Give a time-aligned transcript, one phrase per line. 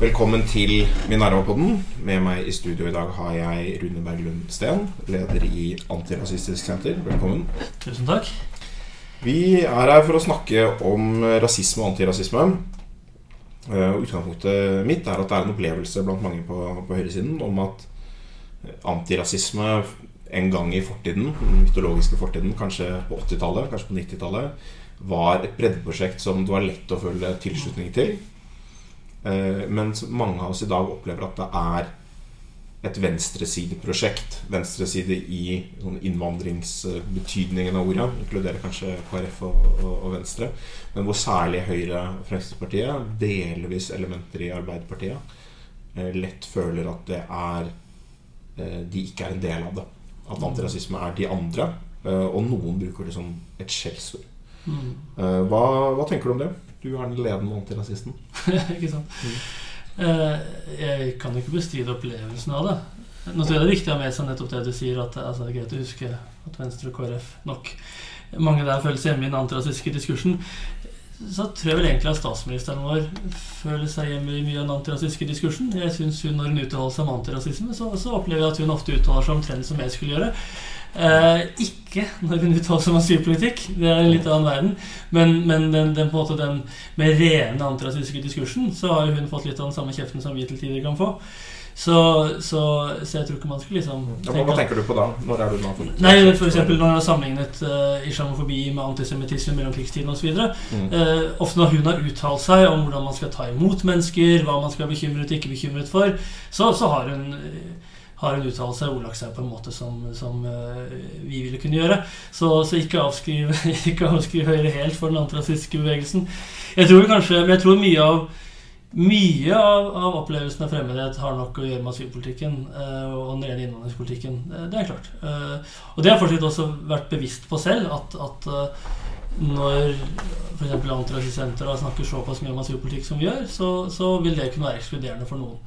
[0.00, 1.82] Velkommen til Minerva-podden.
[2.00, 6.96] Med meg i studio i dag har jeg Rune Berglund Steen, leder i Antirasistisk Senter.
[7.04, 7.44] Velkommen.
[7.84, 8.24] Tusen takk.
[9.20, 12.46] Vi er her for å snakke om rasisme og antirasisme.
[13.68, 16.56] Eh, Utgangspunktet mitt er at det er en opplevelse blant mange på,
[16.88, 17.84] på høyresiden om at
[18.96, 19.84] antirasisme
[20.32, 25.56] en gang i fortiden, den mytologiske fortiden, kanskje på 80-tallet, kanskje på 90-tallet, var et
[25.58, 28.16] breddeprosjekt som det var lett å føle tilslutning til.
[29.26, 31.88] Eh, Mens mange av oss i dag opplever at det er
[32.86, 34.42] et venstresideprosjekt.
[34.52, 38.06] Venstreside i sånn innvandringsbetydningen av ordet.
[38.22, 40.50] Inkluderer kanskje KrF og, og, og Venstre.
[40.94, 45.34] Men hvor særlig Høyre og Fremskrittspartiet, delvis elementer i Arbeiderpartiet,
[45.96, 47.72] eh, lett føler at det er
[48.62, 49.88] eh, de ikke er en del av det.
[50.26, 51.72] At antirasisme er de andre.
[52.06, 54.22] Og noen bruker det som et skjellsord.
[54.66, 55.62] Eh, Hva,
[55.96, 56.50] hva tenker du om det?
[56.82, 58.14] Du er den ledende antirasisten.
[58.76, 59.22] ikke sant?
[59.24, 59.38] Mm.
[60.76, 62.74] jeg kan ikke bestride opplevelsen av det.
[63.32, 65.16] Nå tror jeg det er viktig å ha med seg nettopp det du sier, at
[65.18, 66.10] altså, det er greit å huske
[66.46, 67.72] at Venstre og KrF nok
[68.42, 70.36] mange der føler seg hjemme i den antirasistiske diskursen.
[71.16, 73.06] Så tror jeg vel egentlig at statsministeren vår
[73.62, 75.70] føler seg hjemme i mye av den antirasistiske diskursen.
[75.74, 78.74] Jeg synes hun, Når hun uttaler seg om antirasisme, så, så opplever jeg at hun
[78.74, 80.32] ofte uttaler seg omtrent som jeg skulle gjøre.
[80.96, 83.66] Eh, ikke når hun uttaler seg om asylpolitikk.
[83.76, 84.72] Det er en litt annen verden.
[85.16, 86.62] Men, men den, den, på en måte den
[87.00, 90.48] med rene antirasistiske diskursen, så har hun fått litt av den samme kjeften som vi
[90.48, 91.14] til tider kan få.
[91.76, 91.92] Så,
[92.40, 92.60] så,
[93.04, 95.10] så jeg tror ikke man skulle liksom Ja, hva, tenker du på da?
[95.28, 98.80] Når er du nå for, Nei, for eksempel når hun har sammenlignet uh, islamofobi med
[98.80, 100.30] antisemittisme i mellomkrigstiden osv.
[100.72, 100.86] Mm.
[100.94, 104.56] Uh, ofte når hun har uttalt seg om hvordan man skal ta imot mennesker, hva
[104.62, 106.16] man skal være bekymret og ikke bekymret for,
[106.48, 107.36] så, så har hun
[108.16, 110.86] har en uttalelse, ordlagt seg på en måte som, som uh,
[111.26, 112.00] vi ville kunne gjøre.
[112.32, 116.26] Så, så ikke, avskriv, Høyre helt for den antirasistiske bevegelsen.
[116.76, 118.26] Jeg tror kanskje, men jeg tror mye av
[118.96, 123.42] mye av, av opplevelsen av fremmedhet har nok å gjøre med asylpolitikken uh, og den
[123.50, 124.38] rene innvandringspolitikken.
[124.48, 125.10] Uh, det er klart.
[125.20, 127.90] Uh, og det har jeg fortsatt også vært bevisst på selv.
[127.92, 128.48] At, at
[129.42, 129.92] når
[130.56, 130.72] f.eks.
[130.72, 134.80] Antirasistsenteret snakker såpass mye om asylpolitikk som vi gjør, så, så vil det kunne være
[134.80, 135.60] ekskluderende for noen.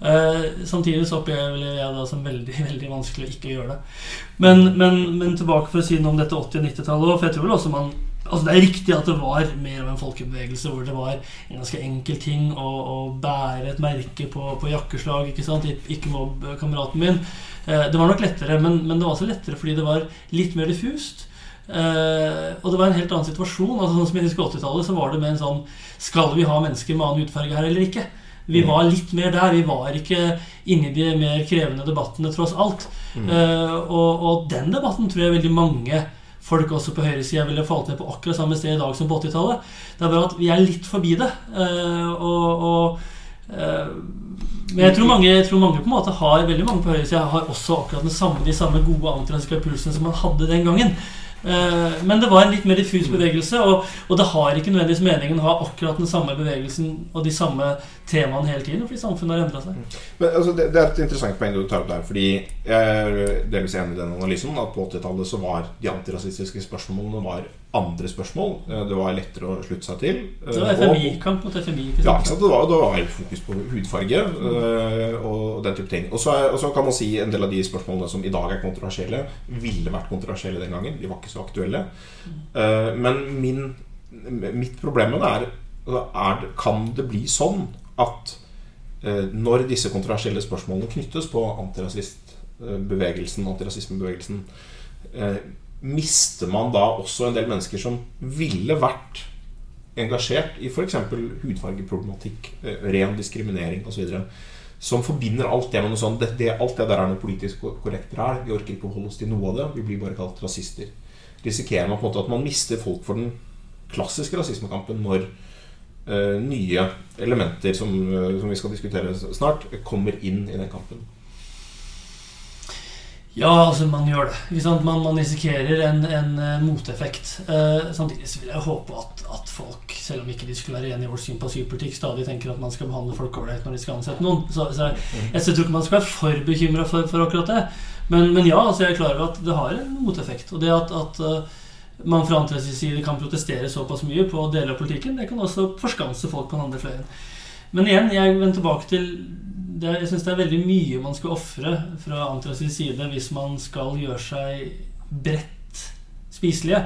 [0.00, 3.78] Samtidig så opplever jeg det som veldig veldig vanskelig å ikke gjøre det.
[4.42, 7.36] Men, men, men tilbake for å si noe om dette 80- og 90-tallet for jeg
[7.36, 7.94] tror vel også man
[8.24, 11.58] Altså Det er riktig at det var mer av en folkebevegelse hvor det var en
[11.58, 15.28] ganske enkel ting å, å bære et merke på, på jakkeslag.
[15.28, 15.66] Ikke sant?
[15.68, 17.20] Ikke mobb kameraten min.
[17.66, 20.56] Eh, det var nok lettere, men, men, det var også lettere fordi det var litt
[20.56, 21.26] mer diffust.
[21.68, 23.76] Eh, og det var en helt annen situasjon.
[23.76, 25.62] Altså sånn som I 80-tallet, så var det med en sånn
[26.00, 28.08] Skal vi ha mennesker med annen hudfarge her eller ikke?
[28.46, 29.54] Vi var litt mer der.
[29.54, 30.34] Vi var ikke
[30.70, 32.86] inni de mer krevende debattene, tross alt.
[33.14, 33.30] Mm.
[33.30, 36.04] Uh, og, og den debatten tror jeg veldig mange
[36.44, 39.16] folk også på høyresida ville falt ned på akkurat samme sted i dag som på
[39.22, 39.64] 80-tallet.
[39.96, 41.30] Det er bare at vi er litt forbi det.
[41.54, 43.94] Uh, og, og uh,
[44.74, 47.20] men jeg tror, mange, jeg tror mange på en måte har veldig mange på høyresida
[47.30, 50.96] har også akkurat den samme, de samme gode antirasistiske som man hadde den gangen.
[51.44, 55.04] Uh, men det var en litt mer diffus bevegelse, og, og det har ikke nødvendigvis
[55.04, 57.74] meningen å ha akkurat den samme bevegelsen og de samme
[58.08, 59.98] temaene hele tiden, fordi samfunnet har endra seg.
[60.18, 62.04] Men, altså, det, det, er et interessant poeng du tar opp der.
[62.04, 64.56] Fordi jeg er delvis enig i den analysen.
[64.60, 68.52] At på 80-tallet så var de antirasistiske spørsmålene var andre spørsmål.
[68.68, 70.20] Det var lettere å slutte seg til.
[70.44, 71.88] Det var FMI-kamp mot FMI.
[71.90, 72.06] Ikke sant?
[72.06, 72.44] Ja, ikke sant?
[72.44, 75.24] Det, var, det var fokus på hudfarge mm.
[75.24, 76.06] og den type ting.
[76.12, 79.24] Og så, kan man si en del av de spørsmålene som i dag er kontroversielle,
[79.48, 80.98] ville vært kontroversielle den gangen.
[81.00, 81.86] De var ikke så aktuelle.
[82.54, 83.74] Uh, Men min,
[84.54, 85.50] mitt problem med det er,
[86.14, 87.66] er Kan det bli sånn
[88.00, 88.36] at
[89.04, 94.42] uh, når disse kontroversielle spørsmålene knyttes på antirasistbevegelsen, antirasismebevegelsen,
[95.18, 95.38] uh,
[95.84, 99.26] mister man da også en del mennesker som ville vært
[100.00, 100.96] engasjert i f.eks.
[101.44, 104.16] hudfargeproblematikk, eh, ren diskriminering osv.
[104.84, 106.20] Som forbinder alt det med noe sånt.
[106.20, 108.42] Det, det, alt det der er noe politisk korrekt ræl.
[108.44, 109.70] Vi orker ikke å holde oss til noe av det.
[109.78, 110.90] Vi blir bare kalt rasister.
[111.44, 113.32] Risikerer man på en måte at man mister folk for den
[113.94, 115.26] klassiske rasismekampen når
[116.08, 116.84] uh, nye
[117.22, 121.00] elementer som, uh, som, vi skal diskutere snart, kommer inn i den kampen?
[123.34, 124.64] Ja, altså man gjør det.
[124.86, 127.40] Man, man, risikerer en, en moteffekt.
[127.48, 130.94] Eh, samtidig så vil jeg håpe at, at, folk, selv om ikke de skulle være
[130.94, 133.74] enige i vårt syn på asylpolitikk, stadig tenker at man skal behandle folk ålreit når
[133.74, 134.46] de skal ansette noen.
[134.54, 135.02] Så, så jeg,
[135.32, 137.60] jeg, tror ikke man skal være for bekymra for, for, akkurat det.
[138.12, 140.54] Men, men, ja, altså jeg er klar over at det har en moteffekt.
[140.54, 144.78] Og det at, at man fra andre side kan protestere såpass mye på deler av
[144.78, 147.06] politikken, det kan også forskanse folk på den andre fløyen.
[147.74, 149.08] Men igjen, jeg vender tilbake til
[149.84, 153.58] det, Jeg syns det er veldig mye man skal ofre fra Antras side hvis man
[153.60, 154.70] skal gjøre seg
[155.24, 155.82] bredt
[156.34, 156.84] spiselige.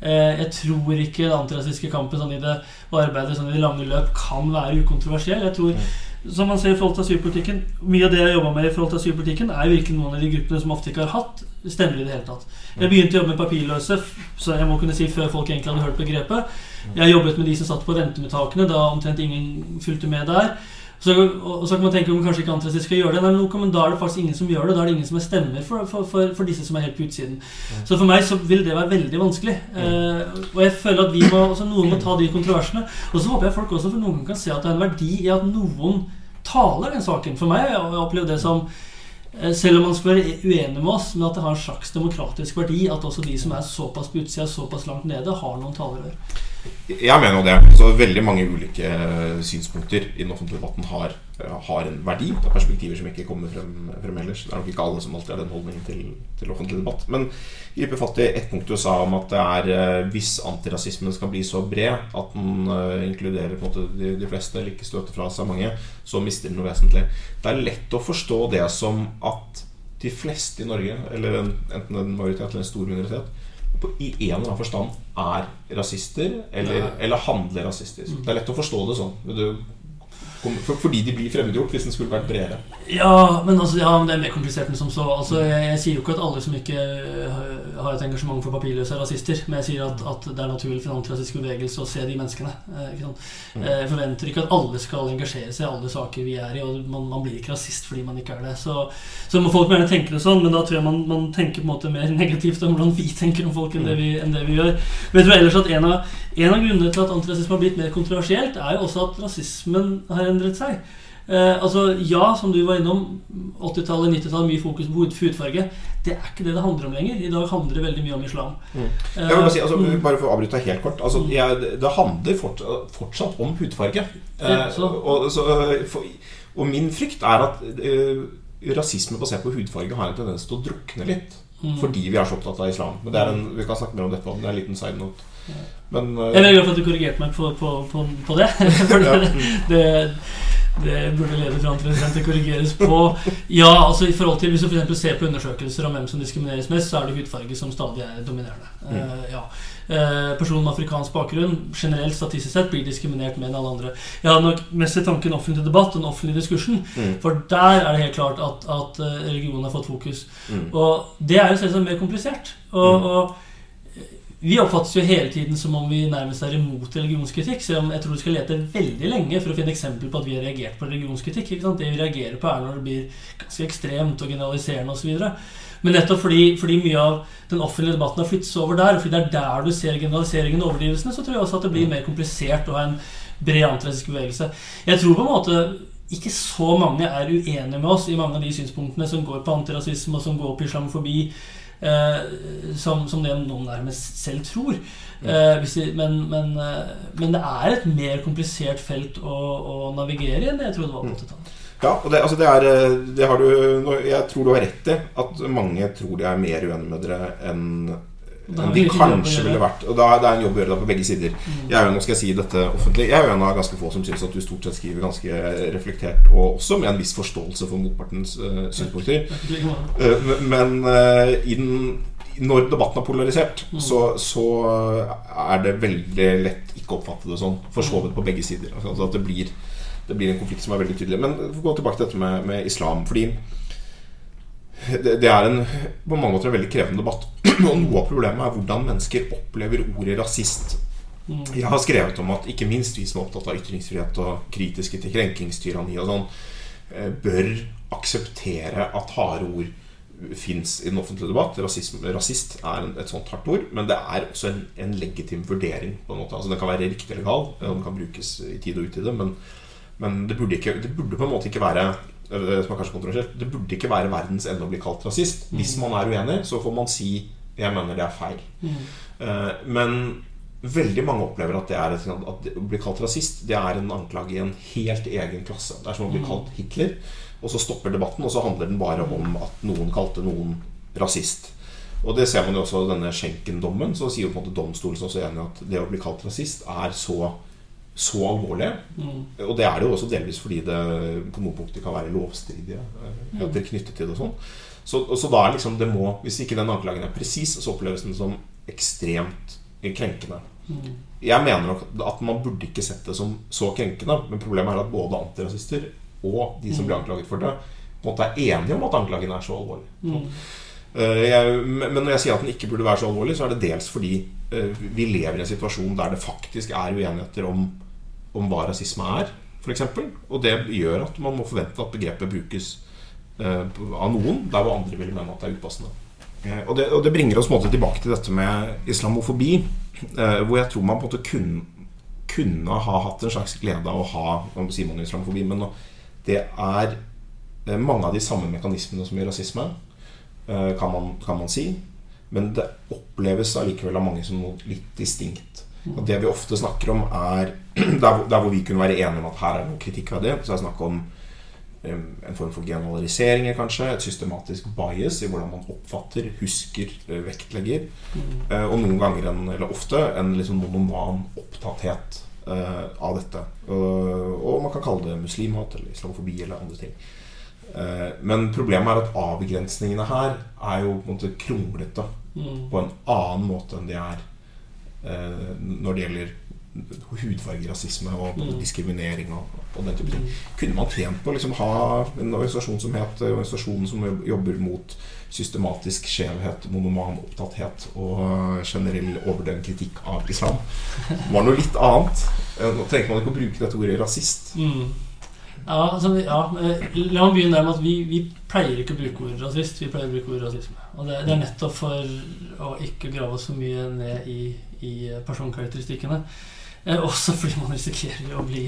[0.00, 2.60] Eh, jeg tror ikke den antirasistiske kampen sånn i det
[2.92, 5.42] og arbeidet sånn i det lange løp kan være ukontroversiell.
[5.48, 5.74] Jeg tror,
[6.22, 8.92] som man ser i forhold til asylpolitikken Mye av det jeg jobba med i forhold
[8.92, 12.06] til asylpolitikken, er virkelig noen av de gruppene som ofte ikke har hatt stemmer i
[12.06, 12.46] det hele tatt.
[12.78, 13.98] Jeg begynte å jobbe med papirløse
[14.38, 16.58] så jeg må kunne si før folk egentlig hadde hørt begrepet.
[16.94, 20.54] Jeg har jobbet med de som satt på rentemottakene da omtrent ingen fulgte med der.
[21.00, 23.22] Så, og, så kan man tenke om kanskje ikke antirasist skal gjøre det.
[23.22, 24.74] Nei, men da er det faktisk ingen som gjør det.
[24.74, 26.98] Da er det ingen som er stemmer for, for, for, for disse som er helt
[26.98, 27.36] på utsiden.
[27.38, 27.84] Ja.
[27.86, 29.54] Så for meg så vil det være veldig vanskelig.
[29.78, 32.82] Eh, og jeg føler at vi må, altså noen må ta de kontroversene.
[33.12, 35.12] Og så håper jeg folk også for noen kan se at det er en verdi
[35.22, 36.02] i at noen
[36.48, 37.38] taler den saken.
[37.38, 38.66] For meg jeg opplevd det som
[39.54, 42.56] selv om man skal være uenig med oss, men at det har en slags demokratisk
[42.58, 46.14] verdi at også de som er såpass på utsida, såpass langt nede, har noen talerør.
[46.88, 47.56] Jeg mener jo det.
[47.78, 52.32] Så veldig mange ulike eh, synspunkter i den offentlige debatten har, eh, har en verdi.
[52.34, 54.42] Er perspektiver som ikke kommer frem, frem, ellers.
[54.44, 56.00] Det er nok ikke alle som alltid har den holdningen til,
[56.40, 57.04] til offentlig debatt.
[57.14, 57.28] Men
[57.76, 61.30] gripe fatt i ett punkt du sa om at det er eh, hvis antirasismen skal
[61.30, 64.88] bli så bred at den uh, inkluderer på en måte de, de fleste, eller ikke
[64.88, 65.70] støter fra seg mange,
[66.04, 67.06] så mister den noe vesentlig.
[67.42, 69.64] Det er lett å forstå det som at
[70.02, 73.30] de fleste i Norge, eller en, enten en majoritet eller en stor minoritet,
[73.78, 78.22] på, i en eller annen forstand er rasister, eller, eller handler rasistisk.
[78.24, 79.12] Det er lett å forstå det sånn.
[79.26, 79.77] Vil du
[80.42, 82.58] fordi de blir fremmedgjort, hvis den skulle vært bredere.
[82.88, 85.04] Ja, men altså, ja, det er mer komplisert enn som så.
[85.12, 87.40] Altså, jeg, jeg, sier jo ikke at alle som ikke øh,
[87.82, 89.42] har et engasjement for papirløse, er rasister.
[89.46, 92.16] Men jeg sier at, at det er naturlig for en antirasistisk bevegelse å se de
[92.16, 92.52] menneskene.
[92.72, 93.66] Eh, mm.
[93.66, 96.62] Jeg forventer ikke at alle skal engasjere seg i alle saker vi er i.
[96.64, 98.54] Og man, man blir ikke rasist fordi man ikke er det.
[98.62, 98.86] Så,
[99.28, 101.66] så må folk gjerne tenke det sånn, men da tror jeg man, man, tenker på
[101.66, 104.46] en måte mer negativt om hvordan vi tenker om folk enn det vi, enn det
[104.48, 104.72] vi gjør.
[105.12, 107.78] Men jeg tror ellers at en av, en av grunnene til at antirasisme har blitt
[107.82, 110.80] mer kontroversielt, er jo også at rasismen har endret seg.
[111.28, 113.20] Eh, altså, Ja, som du var innom,
[113.60, 115.66] 80-tallet, 90-tallet, mye fokus på hudfarge.
[116.04, 117.16] Det er ikke det det handler om lenger.
[117.20, 118.54] I dag handler det veldig mye om islam.
[118.72, 118.86] Mm.
[119.16, 120.00] Jeg vil bare, si, altså, mm.
[120.02, 121.02] bare for å avbryte helt kort.
[121.04, 121.32] Altså, mm.
[121.34, 124.06] jeg, det handler fortsatt, fortsatt om hudfarge.
[124.40, 125.44] Eh, og, så,
[125.92, 126.08] for,
[126.54, 128.24] og, min frykt er at eh,
[128.78, 131.36] rasisme basert på hudfarge har en tendens til å drukne litt.
[131.62, 131.78] Mm.
[131.80, 133.00] Fordi vi er så opptatt av islam.
[133.02, 134.34] Men det er en, Vi kan snakke mer om dette.
[134.38, 135.26] Det er en liten side note.
[135.90, 138.48] Men, uh, jeg er glad for at du korrigerte meg på, på, på, på det.
[138.90, 139.30] det,
[139.70, 139.82] det,
[140.84, 143.16] det, burde lede fram til det korrigeres på.
[143.50, 146.70] Ja, altså i forhold til Hvis du for ser på undersøkelser om hvem som diskrimineres
[146.70, 148.68] mest, så er det hudfarge som stadig er dominerende.
[148.82, 148.96] Mm.
[148.96, 149.42] Uh, ja.
[149.88, 153.90] Uh, personer med afrikansk bakgrunn generelt statistisk sett blir diskriminert mer enn alle andre.
[154.22, 156.84] Jeg hadde nok mest i tanken offentlig debatt og den offentlige diskursen.
[156.96, 157.18] Mm.
[157.22, 160.26] For der er det helt klart at, at religion har fått fokus.
[160.48, 160.68] Mm.
[160.72, 162.56] Og det er jo selvsagt mer komplisert.
[162.70, 163.06] Og, mm.
[163.06, 163.36] og
[164.40, 167.64] vi oppfattes jo hele tiden som om vi nærmest er imot religionskritikk.
[167.78, 170.36] Om jeg tror du skal lete veldig lenge for å finne eksempel på at vi
[170.36, 171.50] har reagert på religionskritikk.
[171.58, 175.26] Det vi reagerer på, er når det blir ganske ekstremt og generaliserende osv.
[175.82, 177.18] Men nettopp fordi, fordi, mye av
[177.50, 180.62] den offentlige debatten har flyttet over der, og fordi det er der du ser generaliseringen
[180.62, 182.96] og overdrivelsene, så tror jeg også at det blir mer komplisert å ha en
[183.42, 184.50] bred antirasistisk bevegelse.
[184.86, 185.60] Jeg tror på en måte
[186.14, 189.54] ikke så mange er uenige med oss i mange av de synspunktene som går på
[189.58, 191.18] antirasisme, og som går på islamofobi,
[191.78, 194.80] som, som, det noen nærmest selv tror.
[195.22, 200.44] Eh, de, men, men, eh, men, det er et mer komplisert felt å, å navigere
[200.44, 201.56] i enn jeg trodde det var på 80-tallet.
[201.78, 203.48] Ja, og det, altså det, er, eh, det har du,
[204.06, 207.32] Jeg tror du har rett i at mange tror de er mer uenige med dere
[207.50, 207.66] enn
[208.48, 209.84] de kanskje ville vært.
[209.84, 211.34] Og da, Det er en jobb å gjøre da på begge sider.
[211.36, 211.56] Mm.
[211.68, 213.76] Jeg er jo, nå skal jeg si dette offentlig Jeg er jo en av ganske
[213.80, 215.40] få som syns at du stort sett skriver ganske
[215.74, 219.28] reflektert, og også med en viss forståelse for motpartens uh, synspunkter.
[220.00, 221.98] Uh, men uh, den,
[222.40, 223.80] når debatten er polarisert, mm.
[223.84, 224.46] så, så,
[225.48, 227.60] er det veldig lett ikke å oppfatte det sånn.
[227.74, 228.72] Forsovet på begge sider.
[228.80, 229.52] Altså at det blir,
[230.08, 231.20] det blir en konflikt som er veldig tydelig.
[231.20, 233.04] Men gå tilbake til dette med, med islam.
[233.08, 233.28] Fordi
[234.86, 235.62] det, det, er en,
[236.04, 237.26] på mange måter en veldig krevende debatt.
[237.68, 240.78] Og noe av problemet er hvordan mennesker opplever ordet rasist.
[241.28, 241.42] Mm.
[241.58, 245.00] Jeg har skrevet om at ikke minst vi som er opptatt av ytringsfrihet og kritiske
[245.02, 246.24] til krenkingstyranni og sånn,
[246.94, 247.52] eh, bør
[247.98, 249.68] akseptere at harde ord
[250.34, 251.58] fins i den offentlige debatt.
[251.62, 255.98] Rasism, rasist er et sånt hardt ord, men det er også en, en legitim vurdering.
[256.06, 258.58] på en måte altså Den kan være riktig eller gal, og den kan brukes i
[258.58, 259.36] tid og utide, men,
[259.98, 261.92] men det, burde ikke, det burde på en måte ikke være
[262.28, 265.48] som er kanskje kontroversielt Det burde ikke være verdens ende å bli kalt rasist.
[265.54, 268.42] Hvis man er uenig, så får man si 'jeg mener det er feil'.
[268.62, 269.72] Mm.
[269.72, 270.24] Men
[270.62, 274.34] veldig mange opplever at det, er at å bli kalt rasist Det er en anklage
[274.34, 275.82] i en helt egen klasse.
[275.82, 276.26] Det er som å bli mm.
[276.26, 276.96] kalt Hitler,
[277.42, 280.56] og så stopper debatten, og så handler den bare om at noen kalte noen
[280.98, 281.52] rasist.
[282.04, 283.94] Og det ser man jo også i denne Schenken-dommen.
[283.98, 286.66] Så sier jo på en måte domstolen også enig at det å bli kalt rasist
[286.70, 287.34] er så
[287.98, 288.70] så alvorlige.
[288.96, 289.22] Mm.
[289.48, 290.78] Og det er det jo også delvis fordi det
[291.34, 293.40] på noen punkter kan være lovstridige mm.
[293.52, 294.14] knyttet til det.
[294.14, 294.34] og sånn
[294.88, 298.06] så, så, da er liksom det må Hvis ikke den anklagen er presis, så oppleves
[298.06, 298.38] den som
[298.68, 300.38] ekstremt krenkende.
[300.68, 300.94] Mm.
[301.22, 304.80] Jeg mener nok at man burde ikke sett det som så krenkende, men problemet er
[304.80, 305.84] at både antirasister
[306.22, 307.02] og de som blir Mm.
[307.02, 307.52] anklaget for det,
[308.02, 309.86] på en måte er enige om at anklagen er så alvorlig.
[310.02, 310.24] Mm.
[310.94, 313.54] Eh, jeg, men når jeg sier at den ikke burde være så alvorlig, så er
[313.54, 314.12] det dels fordi
[314.52, 317.68] eh, vi lever i en situasjon der det faktisk er uenigheter om,
[318.36, 319.32] om hva rasisme er,
[319.62, 319.84] f.eks.
[320.28, 322.68] Og det gjør at man må forvente at begrepet brukes
[323.40, 325.90] eh, av noen der hvor andre vil mene at det er upassende.
[326.44, 329.52] Eh, og, det, og det bringer oss måte tilbake til dette med islamofobi,
[330.12, 331.66] eh, hvor jeg tror man på en måte kunne,
[332.28, 335.66] kunne ha hatt en slags glede av å ha Nå islamofobi, men
[336.28, 336.96] det er
[337.66, 339.68] eh, mange av de samme mekanismene som i rasisme
[340.46, 341.70] eh, kan man, kan man si.
[342.30, 345.64] Men det oppleves allikevel av mange som noe litt distinkt.
[345.96, 347.52] Og det vi ofte snakker om, er
[348.02, 350.34] der, hvor- der hvor vi kunne være enige om at her er det noe det.
[350.44, 351.00] Så er det snakk om
[351.88, 353.86] en form for generaliseringer, kanskje.
[353.94, 357.86] Et systematisk bias i hvordan man oppfatter, husker, eh, vektlegger.
[358.14, 358.32] Mm.
[358.50, 363.44] Eh, Og noen ganger, en, eller ofte, en liksom monoman opptatthet eh, av dette.
[363.70, 366.92] Og, man kan kalle det muslimhat eller islamofobi eller andre ting.
[368.24, 372.04] Men problemet er at avgrensningene her er jo på en måte kronglete
[372.38, 372.68] Mm.
[372.70, 374.20] på en annen måte enn de er
[375.60, 376.36] når det gjelder
[377.10, 378.58] hudfarge, rasisme og Mm.
[378.60, 380.22] diskriminering og, og den type ting.
[380.22, 380.28] Mm.
[380.60, 384.60] Kunne man trent på å liksom ha en organisasjon som het eh, Organisasjonen som jobber
[384.62, 384.94] mot
[385.30, 390.56] systematisk skjevhet, monoman opptatthet og generell overdøvende kritikk av islam?
[391.32, 392.24] Var noe litt annet.
[392.60, 394.54] Eh, Nå trenger man ikke å bruke dette ordet rasist.
[394.56, 394.86] Mm.
[395.68, 399.00] Ja, altså, ja, eh, La meg begynne der med at vi, vi pleier ikke å
[399.02, 399.82] bruke ordet rasist.
[399.82, 400.76] Vi pleier å bruke ordet rasisme.
[400.96, 402.06] Og det, det er nettopp for
[402.62, 406.22] å ikke grave oss så mye ned i, i personkarakteristikkene.
[406.86, 408.66] Eh, også fordi man risikerer å bli,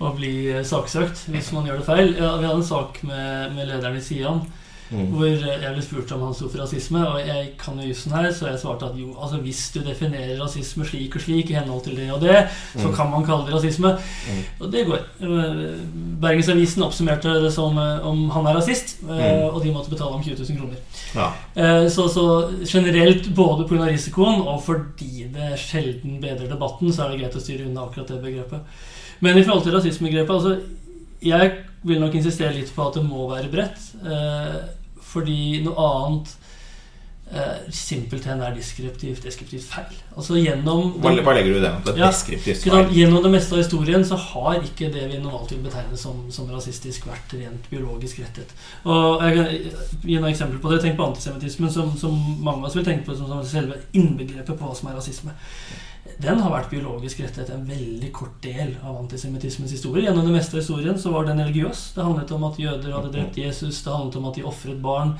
[0.00, 2.14] å bli eh, saksøkt hvis man gjør det feil.
[2.18, 4.42] Ja, vi hadde en sak med, med lederen i Sian
[4.88, 5.10] Mm.
[5.12, 8.30] hvor jeg ble spurt om han sto for rasisme, og jeg kan jo jussen her,
[8.32, 11.82] så jeg svarte at jo, altså hvis du definerer rasisme slik og slik i henhold
[11.84, 12.38] til det og det,
[12.72, 12.94] så Mm.
[12.96, 13.90] kan man kalle det rasisme.
[14.30, 14.38] Mm.
[14.64, 15.02] Og det går.
[15.20, 15.76] Eh,
[16.24, 19.52] Bergensavisen oppsummerte det som om han er rasist, Mm.
[19.52, 20.80] og de måtte betale ham 20 000 kroner.
[21.14, 21.32] Ja.
[21.54, 22.24] Eh, Så, så
[22.64, 23.86] generelt, både pga.
[23.88, 28.08] risikoen og fordi det sjelden bedrer debatten, så er det greit å styre unna akkurat
[28.08, 28.60] det begrepet.
[29.20, 30.58] Men i forhold til rasismegrepet altså,
[31.22, 33.80] Jeg vil nok insistere litt på at det må være bredt.
[34.04, 34.58] Eh,
[35.02, 36.36] fordi noe annet
[37.74, 39.96] simpelthen er deskriptivt, deskriptivt feil.
[40.16, 41.72] Altså gjennom Hva, hva legger du i det?
[41.84, 42.92] Det Ja, deskriptivt feil?
[42.96, 46.48] Gjennom det meste av historien så har ikke det vi normalt vil betegne som, som
[46.48, 48.54] rasistisk, vært rent biologisk rettet.
[48.88, 49.52] Og jeg kan
[50.08, 50.80] gi noen eksempler på det.
[50.84, 54.54] Tenk på antisemittismen, som, som mange av oss vil tenke på som, som selve innbegrepet
[54.54, 55.36] på hva som er rasisme.
[56.18, 60.06] Den har vært biologisk rettet en veldig kort del av antisemittismens historie.
[60.06, 61.92] Gjennom det meste av historien så var den religiøs.
[61.94, 65.14] Det handlet om at jøder hadde drept Jesus, det handlet om at de ofret barn.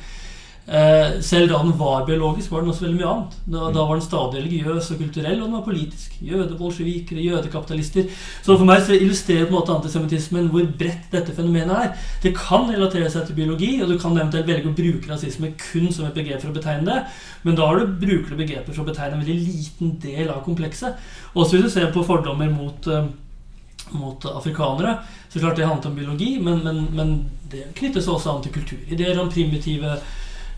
[0.68, 3.36] Eh, selv da den var biologisk, var den også veldig mye annet.
[3.48, 6.18] Da, da var den stadig religiøs og kulturell, og den var politisk.
[6.20, 8.10] Jødebolsjevikere, jødekapitalister.
[8.44, 12.10] Så for meg så illustrerer på en måte antisemittismen hvor bredt dette fenomenet er.
[12.20, 15.88] Det kan relatere seg til biologi, og du kan eventuelt velge å bruke rasisme kun
[15.88, 16.98] som et begrep for å betegne det,
[17.48, 21.00] men da har du, brukende begreper for å betegne en veldig liten del av komplekset.
[21.32, 23.08] Også hvis du ser på fordommer mot eh,
[23.96, 24.98] mot afrikanere.
[25.32, 27.12] Så klart det handlet om biologi, men, men, men
[27.48, 28.82] det knyttes også an til kultur.
[28.92, 29.94] Ideer om primitive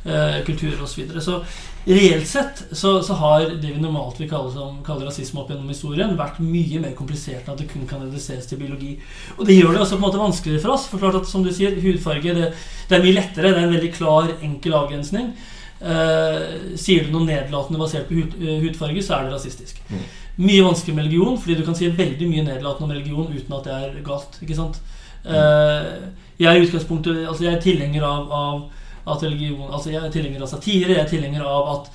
[0.05, 0.95] eh, kulturer osv.
[0.95, 1.21] Så, videre.
[1.25, 1.43] så
[1.85, 6.17] reelt sett så, så har det vi normalt vil kalle, som, rasisme opp gjennom historien,
[6.19, 8.97] vært mye mer komplisert enn at det kun kan reduseres til biologi.
[9.39, 10.89] Og det gjør det også på en måte vanskeligere for oss.
[10.91, 12.53] For klart at som du sier, hudfarge det,
[12.91, 13.55] det er mye lettere.
[13.55, 15.33] Det er en veldig klar, enkel avgrensning.
[15.81, 16.41] Eh,
[16.77, 19.81] sier du noe nedlatende basert på hud, eh, hudfarge, så er det rasistisk.
[19.89, 20.03] Mm.
[20.41, 23.65] Mye vanskeligere med religion, fordi du kan si veldig mye nedlatende om religion uten at
[23.65, 24.37] det er galt.
[24.43, 24.81] ikke sant?
[25.25, 25.89] Eh,
[26.41, 28.61] jeg er i utgangspunktet Altså jeg er tilhenger av, av
[29.07, 30.95] at religion Altså jeg er tilhenger av satire.
[30.95, 31.91] Jeg er tilhenger av at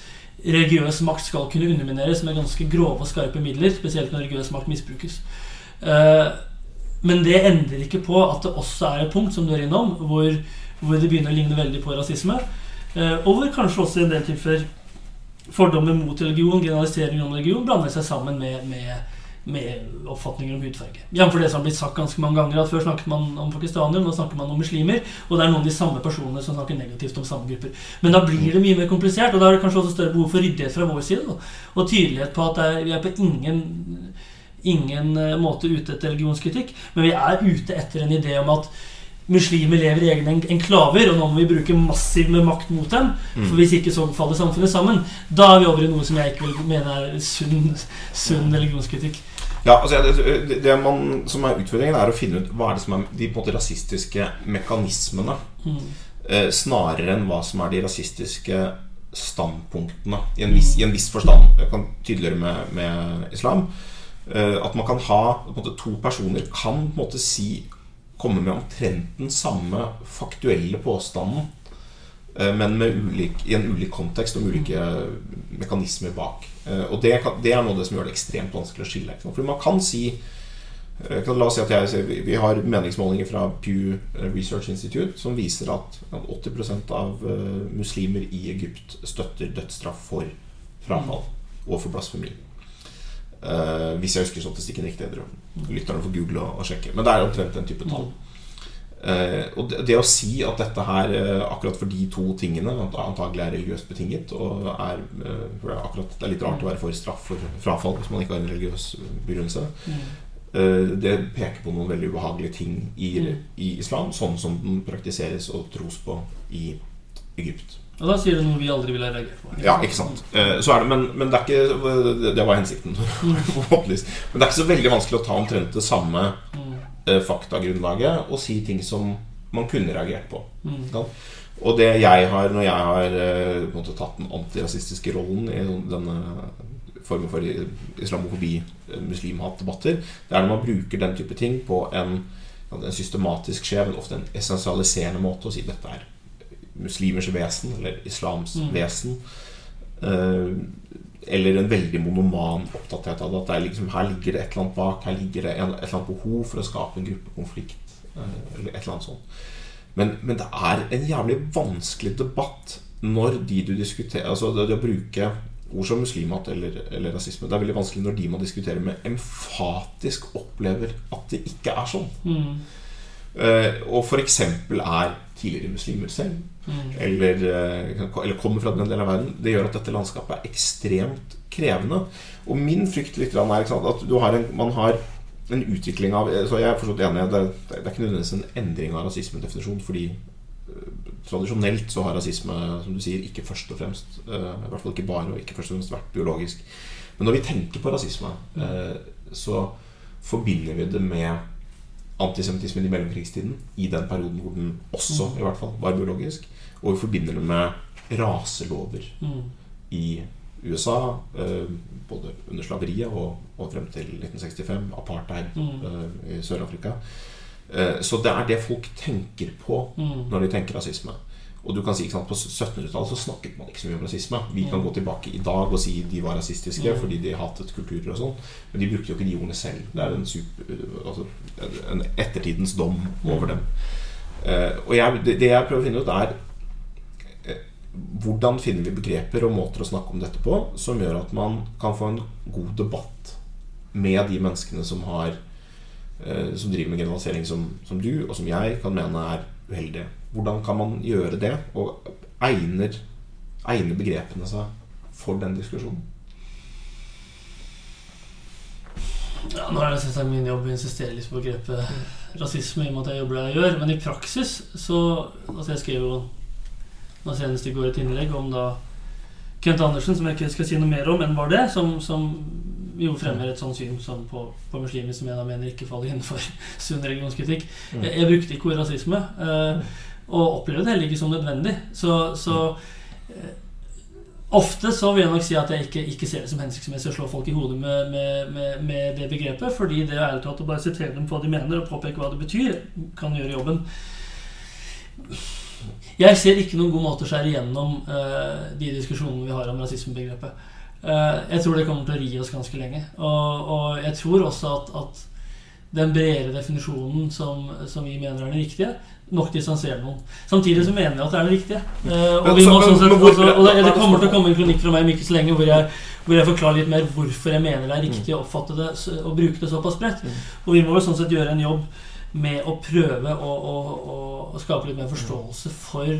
[0.46, 4.70] religiøs makt skal kunne undermineres med ganske grove og skarpe midler, spesielt når religiøs makt
[4.72, 5.22] misbrukes.
[5.82, 6.28] Eh,
[7.06, 9.96] men det endrer ikke på at det også er et punkt som du er innom,
[10.00, 10.32] hvor,
[10.82, 12.40] hvor det begynner å ligne veldig på rasisme.
[12.96, 14.66] Eh, og hvor kanskje også i en del tilfeller
[15.54, 18.96] fordommer mot religion, generalisering om religion, blander seg sammen med, med,
[19.46, 21.04] med oppfatninger om hudfarge.
[21.14, 21.36] Jf.
[21.38, 24.14] det som har blitt sagt ganske mange ganger, at før snakket man om pakistanere, nå
[24.14, 27.20] snakker man om muslimer, og det er noen av de samme personene som snakker negativt
[27.22, 27.76] om samme grupper.
[28.02, 30.34] Men da blir det mye mer komplisert, og da er det kanskje også større behov
[30.34, 31.38] for ryddighet fra vår side, da,
[31.76, 33.62] og tydelighet på at det er, vi er på ingen
[34.66, 38.70] ingen eh, måte ute etter religionskritikk, men vi er ute etter en idé om at
[39.32, 43.14] muslimer lever i egne enklaver, og nå må vi bruke massiv med makt mot dem.
[43.34, 43.46] Mm.
[43.48, 45.02] For hvis ikke så faller samfunnet sammen.
[45.30, 47.72] Da er vi over i noe som jeg ikke vil mene er sunn,
[48.14, 49.18] sunn religionskritikk.
[49.66, 52.84] Ja, altså det, det man, som er Utfordringen er å finne ut hva er det
[52.84, 55.38] som er de på en måte rasistiske mekanismene.
[55.66, 55.80] Mm.
[56.30, 58.62] Eh, snarere enn hva som er de rasistiske
[59.16, 61.58] standpunktene i en viss, i en viss forstand.
[61.58, 63.68] Jeg kan tydeligere med, med islam.
[64.30, 67.66] Eh, at man kan ha på en måte, To personer kan på en måte si
[68.22, 71.50] komme med omtrent den samme faktuelle påstanden,
[72.40, 74.82] eh, men med ulik, i en ulik kontekst og ulike
[75.58, 76.46] mekanismer bak.
[76.66, 78.90] Eh, og det, kan, det, er noe av det som gjør det ekstremt vanskelig å
[78.90, 79.20] skille.
[79.26, 80.08] For man kan si
[80.96, 83.98] La oss si at jeg, Vi har meningsmålinger fra Pew
[84.32, 87.20] Research Institute som viser at 80% av
[87.76, 90.30] muslimer i Egypt støtter dødsstraff for
[90.88, 91.26] frafall
[91.68, 92.32] og for blasfemi.
[94.00, 95.12] Hvis jeg husker statistikken riktig.
[95.68, 96.96] Lytterne får google og, og, sjekke.
[96.96, 98.08] Men det er omtrent den type tall.
[99.06, 102.74] Uh, og det, det, å si at dette her, uh, akkurat for de to tingene,
[102.90, 106.82] antagelig er religiøst betinget og er, det, er akkurat, det er litt rart å være
[106.82, 108.88] for straff for frafall hvis man ikke har en religiøs
[109.28, 109.68] begrunnelse.
[111.06, 113.14] det peker på noen veldig ubehagelige ting i,
[113.60, 116.70] i islam, sånn som den praktiseres og tros på i
[117.38, 117.82] Egypt.
[117.96, 119.54] Og da sier du noe vi aldri ville reagert på.
[119.64, 120.20] Ja, ikke sant.
[120.36, 122.98] Eh, så er det, men, men det er ikke Det var hensikten.
[123.26, 123.36] Mm.
[123.88, 126.22] men det er ikke så veldig vanskelig å ta omtrent det samme
[126.54, 126.65] mm.
[126.65, 126.65] Eh,
[127.06, 129.12] faktagrunnlaget og si ting som
[129.56, 130.42] man kunne reagert på.
[130.64, 130.88] Mm.
[131.62, 135.48] Og det jeg har, når jeg har eh, på en måte, tatt den antirasistiske rollen
[135.48, 136.16] i denne
[137.06, 137.46] formen for
[138.02, 138.58] islamofobi,
[139.06, 142.18] muslimhatdebatter, det er når man bruker den type ting på en,
[142.74, 146.04] en systematisk skjev, ofte en essensialiserende måte, å si dette er
[146.76, 148.72] muslimers vesen, eller islams mm.
[148.76, 149.20] vesen.
[150.04, 150.58] Uh,
[151.28, 153.42] eller en veldig monoman opptatthet av det.
[153.42, 155.04] At det liksom, her ligger det et eller annet bak.
[155.08, 157.98] Her ligger det et eller annet behov for å skape en gruppekonflikt.
[158.16, 158.22] Uh,
[158.56, 159.42] eller et eller annet sånt.
[159.96, 164.76] Men, men, det er en jævlig vanskelig debatt når de du diskuterer Altså det, det
[164.76, 165.28] å bruke
[165.76, 169.00] ord som muslimhat eller, eller, rasisme Det er veldig vanskelig når de man diskuterer med,
[169.08, 172.10] emfatisk opplever at det ikke er sånn.
[172.28, 172.52] Mm.
[173.36, 174.40] Uh, og f.eks.
[174.42, 176.92] er tidligere muslimer selv mm.
[177.00, 180.50] eller, eh, eller, kommer fra den delen av verden, det gjør at dette landskapet er
[180.50, 182.04] ekstremt krevende.
[182.46, 184.98] Og min frykt litt er at har en, man har
[185.54, 188.96] en utvikling av Så jeg er forstått enig det, det er ikke nødvendigvis en endring
[188.96, 194.20] av rasismedefinisjon, fordi uh, tradisjonelt så har rasisme som du sier, ikke først og fremst
[194.26, 196.66] I hvert fall ikke bare og ikke først og fremst vært biologisk.
[197.18, 198.32] Men når vi tenker på rasisme,
[199.32, 199.62] så
[200.26, 201.38] forbinder vi det med
[202.20, 206.48] antisemittismen i mellomkrigstiden, i den perioden hvor den også i hvert fall var biologisk.
[206.82, 209.44] Og vi forbinder det med raselover mm.
[209.92, 210.08] i
[210.66, 211.70] USA, eh,
[212.10, 215.86] både under slaveriet og, og, frem til 1965, apartheid mm.
[215.86, 216.96] eh, i Sør-Afrika.
[217.70, 220.28] Eh, så det er det folk tenker på mm.
[220.32, 221.14] når de tenker rasisme.
[221.66, 224.40] Og du kan si sant, På 1700-tallet så snakket man ikke så mye om rasisme.
[224.54, 227.00] Vi kan gå tilbake i dag og si de var rasistiske mm.
[227.02, 228.36] fordi de hatet kulturer og sånn.
[228.72, 229.88] Men de brukte jo ikke de ordene selv.
[229.94, 231.26] Det er en, super, altså,
[231.92, 233.64] en ettertidens dom over dem.
[234.46, 236.36] Uh, og jeg, det, det, jeg prøver å finne ut, er
[238.24, 241.62] hvordan finner vi begreper og måter å snakke om dette på som gjør at man
[241.82, 243.36] kan få en god debatt
[243.96, 248.48] med de menneskene som har uh, Som driver med generalisering som, som du og som
[248.48, 250.08] jeg kan mene er uheldige.
[250.36, 251.54] Hvordan kan man gjøre det?
[251.76, 252.08] Og
[252.44, 252.98] egner,
[253.68, 254.68] egner begrepene seg
[255.16, 256.04] for den diskusjonen?
[259.54, 262.96] Ja, nå er det selvsagt min jobb å insistere litt på begrepet rasisme, i og
[262.96, 263.78] med at jeg jobber der jeg gjør.
[263.82, 265.02] Men i praksis så
[265.48, 266.16] altså Jeg skrev jo
[267.26, 268.70] nå senest i går et innlegg om da
[269.66, 272.28] Kent Andersen, som jeg ikke skal si noe mer om enn var det, som, som
[273.02, 276.12] jo fremmer et sånt syn som på, på muslimer som jeg da mener ikke faller
[276.12, 276.42] innenfor
[276.86, 277.66] sunn religionskritikk.
[277.96, 278.06] Mm.
[278.06, 279.22] Jeg, jeg, brukte ikke ordet rasisme.
[279.42, 281.76] eh, og opplevde det heller ikke som nødvendig.
[281.94, 282.76] Så, så
[283.30, 283.54] eh,
[284.56, 287.16] Ofte så vil jeg nok si at jeg ikke, ikke ser det som hensiktsmessig å
[287.16, 290.62] slå folk i hodet med, med, med, med det begrepet, fordi det er ærlig talt
[290.62, 292.78] å bare sitere dem på hva de mener, og påpeke hva det betyr,
[293.20, 293.82] kan gjøre jobben.
[296.20, 299.82] Jeg ser ikke noen god måte å skjære igjennom uh, de diskusjonene vi har om
[299.84, 300.68] rasismebegrepet.
[301.06, 303.02] Uh, jeg tror det kommer til å ri oss ganske lenge.
[303.18, 305.26] Og, og jeg tror også at, at
[305.96, 308.96] den bredere definisjonen som, som, vi mener er den riktige,
[309.36, 310.18] nok distanserer noen.
[310.48, 311.84] Samtidig så mener jeg at det er den riktige.
[312.08, 314.82] Uh, og, må, sånn sett, også, og det, det, kommer til å komme en kronikk
[314.84, 315.88] fra meg om ikke så lenge hvor jeg,
[316.26, 319.38] hvor jeg, forklarer litt mer hvorfor jeg mener det er riktig å oppfatte det og
[319.38, 320.26] bruke det såpass bredt.
[320.26, 320.44] Mm.
[320.66, 322.04] Og vi må vel sånn sett gjøre en jobb
[322.36, 324.18] med å prøve å, å, å,
[324.56, 326.12] å skape litt mer forståelse for,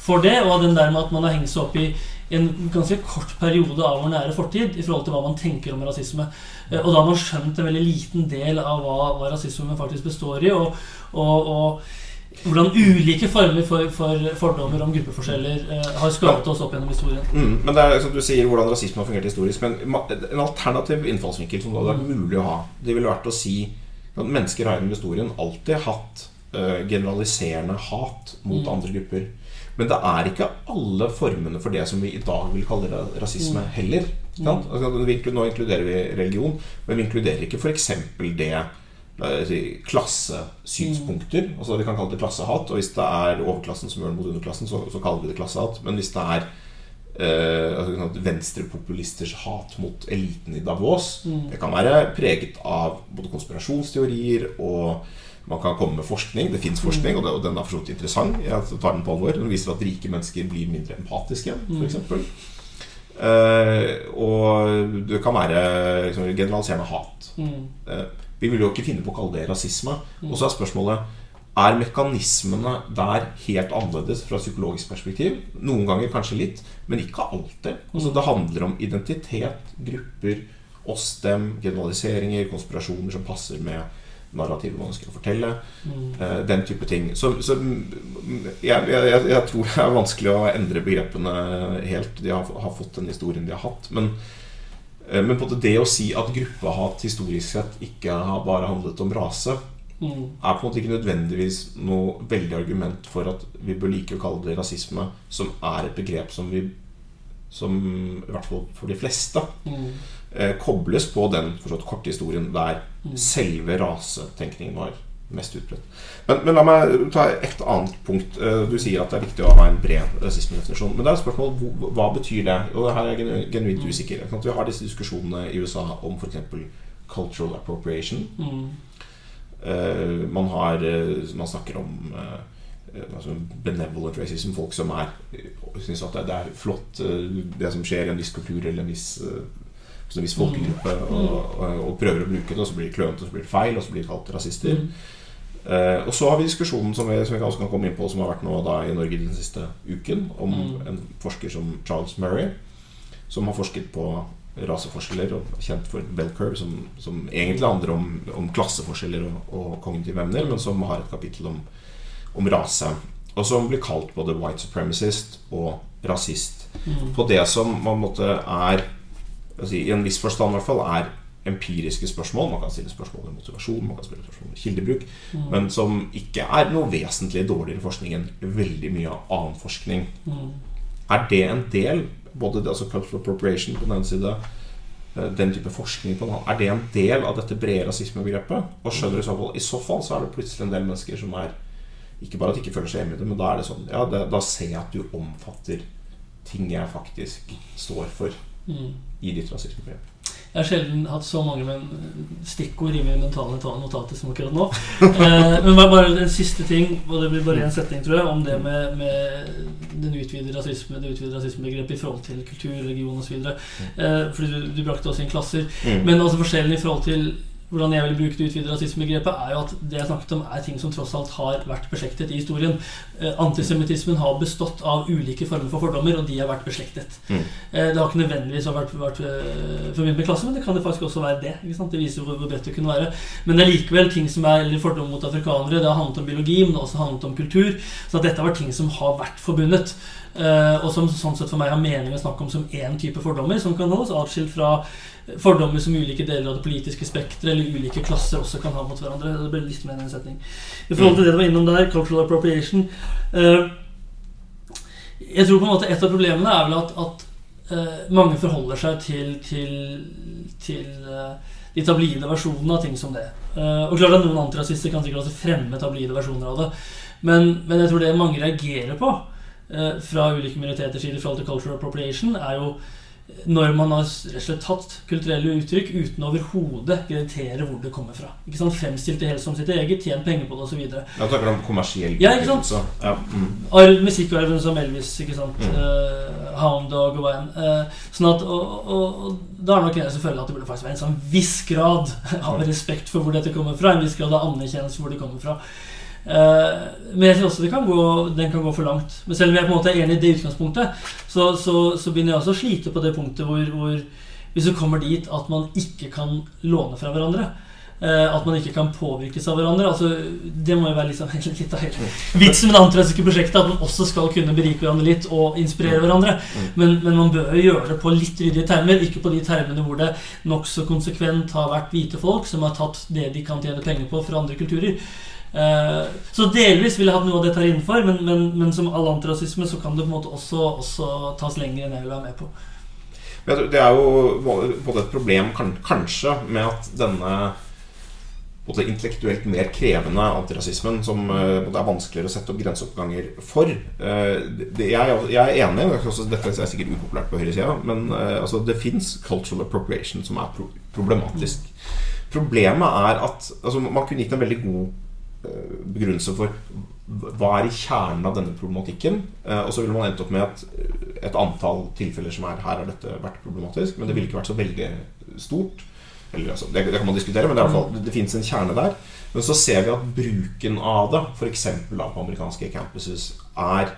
[0.00, 1.90] for det, og den der med at man har hengt seg opp i
[2.30, 5.82] en ganske kort periode av vår nære fortid i forhold til hva man tenker om
[5.82, 6.28] rasisme.
[6.70, 10.06] Eh, og da har man skjønt en veldig liten del av hva, hva rasisme faktisk
[10.06, 10.54] består i.
[10.54, 10.78] og,
[11.10, 11.98] og, og
[12.44, 17.24] hvordan ulike former for, for fordommer om gruppeforskjeller eh, har skapt oss opp gjennom historien.
[17.34, 19.64] Mm, men det er som du sier hvordan rasisme har fungert historisk.
[19.64, 23.34] Men en alternativ innfallsvinkel som det hadde vært mulig å ha, det ville vært å
[23.34, 23.56] si
[24.14, 26.24] mennesker har gjennom historien alltid hatt
[26.56, 28.72] uh, generaliserende hat mot mm.
[28.72, 29.28] andre grupper.
[29.78, 33.06] Men det er ikke alle formene for det som vi i dag vil kalle ra-
[33.22, 34.08] rasisme, heller.
[34.40, 37.90] Altså, vi nå inkluderer vi religion, men vi inkluderer ikke f.eks.
[38.18, 38.52] det
[39.88, 41.50] klassesynspunkter.
[41.50, 41.58] Mm.
[41.58, 42.70] Altså Vi kan kalle det klassehat.
[42.70, 45.36] Og hvis det er overklassen som gjør det mot underklassen, så, så kaller vi det
[45.40, 45.80] klassehat.
[45.84, 46.46] Men hvis det er
[47.18, 53.32] eh, altså, sånn venstrepopulisters hat mot eliten i Davos, det kan være preget av både
[53.32, 55.08] konspirasjonsteorier og
[55.50, 56.52] man kan komme med forskning.
[56.52, 58.38] Det fins forskning, og, det, og den er for så vidt interessant.
[58.44, 59.34] Jeg tar den på alvor.
[59.34, 61.96] Den viser at rike mennesker blir mindre empatiske, f.eks.
[63.20, 65.62] Uh, og det kan være
[66.06, 67.32] liksom, generaliserende hat.
[67.36, 67.64] Mm.
[67.88, 68.04] Eh,
[68.40, 69.98] vi vil jo ikke finne på å kalle det rasisme.
[70.24, 71.18] Og så er spørsmålet
[71.60, 75.38] er mekanismene der helt annerledes fra psykologisk perspektiv.
[75.60, 77.86] Noen ganger kanskje litt, men ikke alltid.
[77.92, 80.44] Altså, det handler om identitet, grupper,
[80.90, 83.82] oss, dem, generaliseringer, konspirasjoner som passer med
[84.36, 85.48] narrativet man ønsker å fortelle.
[85.84, 86.10] Mm.
[86.46, 87.08] den type ting.
[87.18, 91.32] Så, så mm, jeg, jeg, jeg tror det er vanskelig å endre begrepene
[91.82, 92.22] helt.
[92.22, 93.90] De har, har fått den historien de har hatt.
[93.90, 94.12] Men
[95.10, 99.12] Eh, Men på det å si at gruppehat historisk sett ikke har bare handlet om
[99.14, 99.56] rase,
[100.00, 100.22] Mm.
[100.42, 104.20] er på en måte ikke nødvendigvis noe veldig argument for at vi bør like å
[104.22, 106.70] kalle det rasisme, som er et begrep som vi
[107.50, 107.76] som
[108.28, 109.92] i hvert fall for de fleste Mm.
[110.36, 112.80] eh, kobles på den forstått, korte historien der
[113.16, 114.92] selve rasetenkningen var
[115.30, 115.82] mest utbredt.
[116.28, 118.38] Men, men la meg ta et annet punkt.
[118.40, 120.94] Eh, Du sier at det er viktig å ha en bred rasismedefinisjon.
[120.96, 122.58] Men det er et spørsmål hva, hva betyr det?
[122.74, 124.24] Og her er jeg genuint usikker.
[124.42, 126.36] Vi har disse diskusjonene i USA om f.eks.
[127.08, 128.26] cultural appropriation.
[128.38, 128.70] Mm.
[129.62, 134.52] Eh, man har eh, Man snakker om eh, altså benevolent racism.
[134.52, 135.12] Folk som er
[135.78, 136.98] syns at det, er flott,
[137.60, 141.84] det som skjer i en viss kultur eller en viss, en viss folkegruppe, og, og,
[141.84, 143.78] og prøver å bruke det, og så blir det klønete, og så blir det feil,
[143.78, 144.82] og så blir det kalt rasister.
[145.60, 148.08] Uh, og så har vi diskusjonen som vi, som vi også kan komme inn på,
[148.10, 152.16] som har vært nå da i Norge den siste uken, om en forsker som Charles
[152.18, 152.50] Murray,
[153.30, 154.08] som har forsket på
[154.56, 159.76] raseforskjeller og kjent for Bell Curve, som, som egentlig handler om, om klasseforskjeller og, og
[159.84, 161.60] kognitive emner, men som har et kapittel om,
[162.34, 162.90] om rase.
[163.36, 166.66] Og som blir kalt både white supremacist og rasist.
[167.14, 168.84] På det som man måtte er
[169.68, 171.10] si, I en viss forstand i hvert fall er
[171.48, 172.50] empiriske spørsmål.
[172.50, 175.06] Man kan stille spørsmål om motivasjon, man kan stille spørsmål om kildebruk,
[175.52, 180.08] men som ikke er noe vesentlig dårligere forskning enn veldig mye annen forskning.
[181.10, 184.34] Er det en del, både det, altså cultural appropriation på den ene side,
[185.16, 188.64] eh, den type forskning på den andre, er det en del av dette brede rasismebegrepet?
[188.84, 190.84] Og skjønner du i så fall I så fall så er det plutselig en del
[190.86, 191.50] mennesker som er
[192.22, 193.86] ikke bare at de ikke føler seg hjemme i det, men da er det sånn
[193.90, 195.80] Ja, det, da ser jeg at du omfatter
[196.44, 198.30] ting jeg faktisk står for
[198.68, 198.92] Mm.
[199.22, 200.09] i ditt rasismebegrep.
[200.50, 201.82] Jeg har sjelden hatt så mange men,
[202.42, 204.66] stikkord i mine mentale notater som akkurat nå.
[205.20, 208.40] Eh, men bare, en siste ting, og det blir bare én setning, tror jeg, om
[208.44, 209.60] det med, med
[209.92, 213.36] den utvidede rasisme, det utvidede rasismebegrepet i forhold til kultur, religion osv.
[213.36, 215.68] Eh, fordi du, du brakte også inn klasser.
[215.84, 216.02] Mm.
[216.08, 217.30] Men også forskjellen i forhold til
[217.70, 220.62] hvordan jeg vil bruke det utvidede rasismebegrepet, er jo at det jeg snakket om, er
[220.66, 222.72] ting som tross alt har vært beslektet i historien.
[223.20, 227.20] Eh, antisemittismen har bestått av ulike former for fordommer, og de har vært beslektet.
[227.28, 227.44] Mm.
[227.70, 230.82] Eh, det har ikke nødvendigvis vært, vært eh, forbundet med klasse, men det kan det
[230.82, 231.54] faktisk også være det.
[231.62, 233.12] Det viser hvor, hvor bredt det kunne være.
[233.44, 235.78] Men det er likevel ting som er eller fordommer mot afrikanere.
[235.78, 237.70] Det har handlet om biologi, men det har også handlet om kultur.
[238.08, 239.94] Så at dette har vært ting som har vært forbundet.
[240.40, 243.58] Og som sånn sett for meg har mening å snakke om som én type fordommer,
[243.58, 244.76] som kan holdes atskilt fra
[245.38, 248.98] fordommer som ulike deler av det politiske spekteret eller ulike klasser også kan ha mot
[248.98, 249.36] hverandre.
[249.44, 250.38] Det ble litt mer enn en setning.
[250.88, 252.86] I forhold til det du var innom der, cultural appropriation
[253.32, 253.64] eh,
[255.20, 257.24] Jeg tror på en måte et av problemene er vel at, at
[257.76, 259.74] eh, mange forholder seg til, til,
[260.62, 263.28] til eh, de tablide versjonene av ting som det.
[263.54, 266.66] Og klart at Noen antirasister kan sikkert også fremme tablide versjoner av det.
[267.26, 269.10] Men, men jeg tror det mange reagerer på
[270.02, 272.72] fra ulike minoriteters side i forhold til cultural appropriation, er jo
[273.50, 278.16] når man har rett og slett tatt kulturelle uttrykk uten overhodet kreditere hvor det kommer
[278.16, 278.32] fra.
[278.46, 278.76] Ikke sant?
[278.76, 280.82] Fremstilt det helt som sitt eget, tjent penger på det osv.
[280.92, 282.66] Da snakker om kommersiell Ja, ikke sant?
[282.66, 282.82] utnyttelse.
[283.02, 283.50] Ja, mm.
[283.82, 285.64] Arv, musikkarven som Elvis, ikke sant?
[285.64, 285.78] Mm.
[285.80, 287.48] Uh, Hound Dog og hva enn.
[287.56, 290.88] Eh, sånn at, og, og, og da er nok jeg selvfølgelig at det burde faktisk
[290.88, 292.12] være en sånn viss grad
[292.48, 293.94] av respekt for hvor dette kommer fra.
[293.94, 295.56] En viss grad av anerkjennelse for hvor det kommer fra.
[296.26, 296.80] Eh,
[297.14, 298.02] men jeg tror også det kan gå,
[298.36, 299.22] den kan gå for langt.
[299.26, 302.12] Men selv om jeg på en måte er enig i det utgangspunktet, så, så, så
[302.12, 303.96] begynner jeg også å slite på det punktet hvor, hvor
[304.54, 307.50] hvis du kommer dit at man ikke kan låne fra hverandre.
[308.00, 309.90] Eh, at man ikke kan påvirkes av hverandre.
[309.90, 310.08] Altså,
[310.40, 311.28] det må jo være liksom,
[311.60, 312.06] litt av hele
[312.40, 313.58] vitsen med det antirasistiske prosjektet.
[313.60, 316.38] At man også skal kunne berike hverandre litt og inspirere hverandre.
[316.80, 319.84] Men, men man bør jo gjøre det på litt ryddige termer, ikke på de termene
[319.84, 320.14] hvor det
[320.48, 324.24] nokså konsekvent har vært hvite folk som har tatt det de kan tjene penger på
[324.24, 324.96] fra andre kulturer.
[325.52, 328.90] Eh, så delvis vil jeg hatt noe av dette her innenfor, men, men, men som
[328.94, 331.08] all antirasisme så kan det på en måte også, også
[331.40, 332.50] tas lenger enn jeg vil være med på.
[333.50, 337.32] Det er jo både et problem kanskje med at denne
[338.68, 343.72] både intellektuelt mer krevende antirasismen, som det er vanskeligere å sette opp grenseoppganger for.
[343.98, 344.44] Uh,
[344.78, 350.22] jeg, er enig, dette er sikkert upopulært på høyresida, men altså, det fins cultural appropriation
[350.22, 350.52] som er
[350.94, 351.66] problematisk.
[352.30, 355.09] Problemet er at altså, man kunne gitt en veldig god
[355.40, 356.52] begrunnelse for
[357.10, 359.22] hva er i kjernen av denne problematikken.
[359.48, 360.90] og så ville man endt opp med et,
[361.30, 364.50] et antall tilfeller som er her har dette vært problematisk, men det ville ikke vært
[364.52, 364.90] så veldig
[365.40, 365.86] stort.
[366.32, 368.46] Eller, altså, det, det, kan man diskutere, men det, er fall, det, det fins en
[368.46, 368.94] kjerne der.
[369.32, 371.66] Men så ser vi at bruken av det, f.eks.
[371.90, 373.92] på amerikanske campuses, er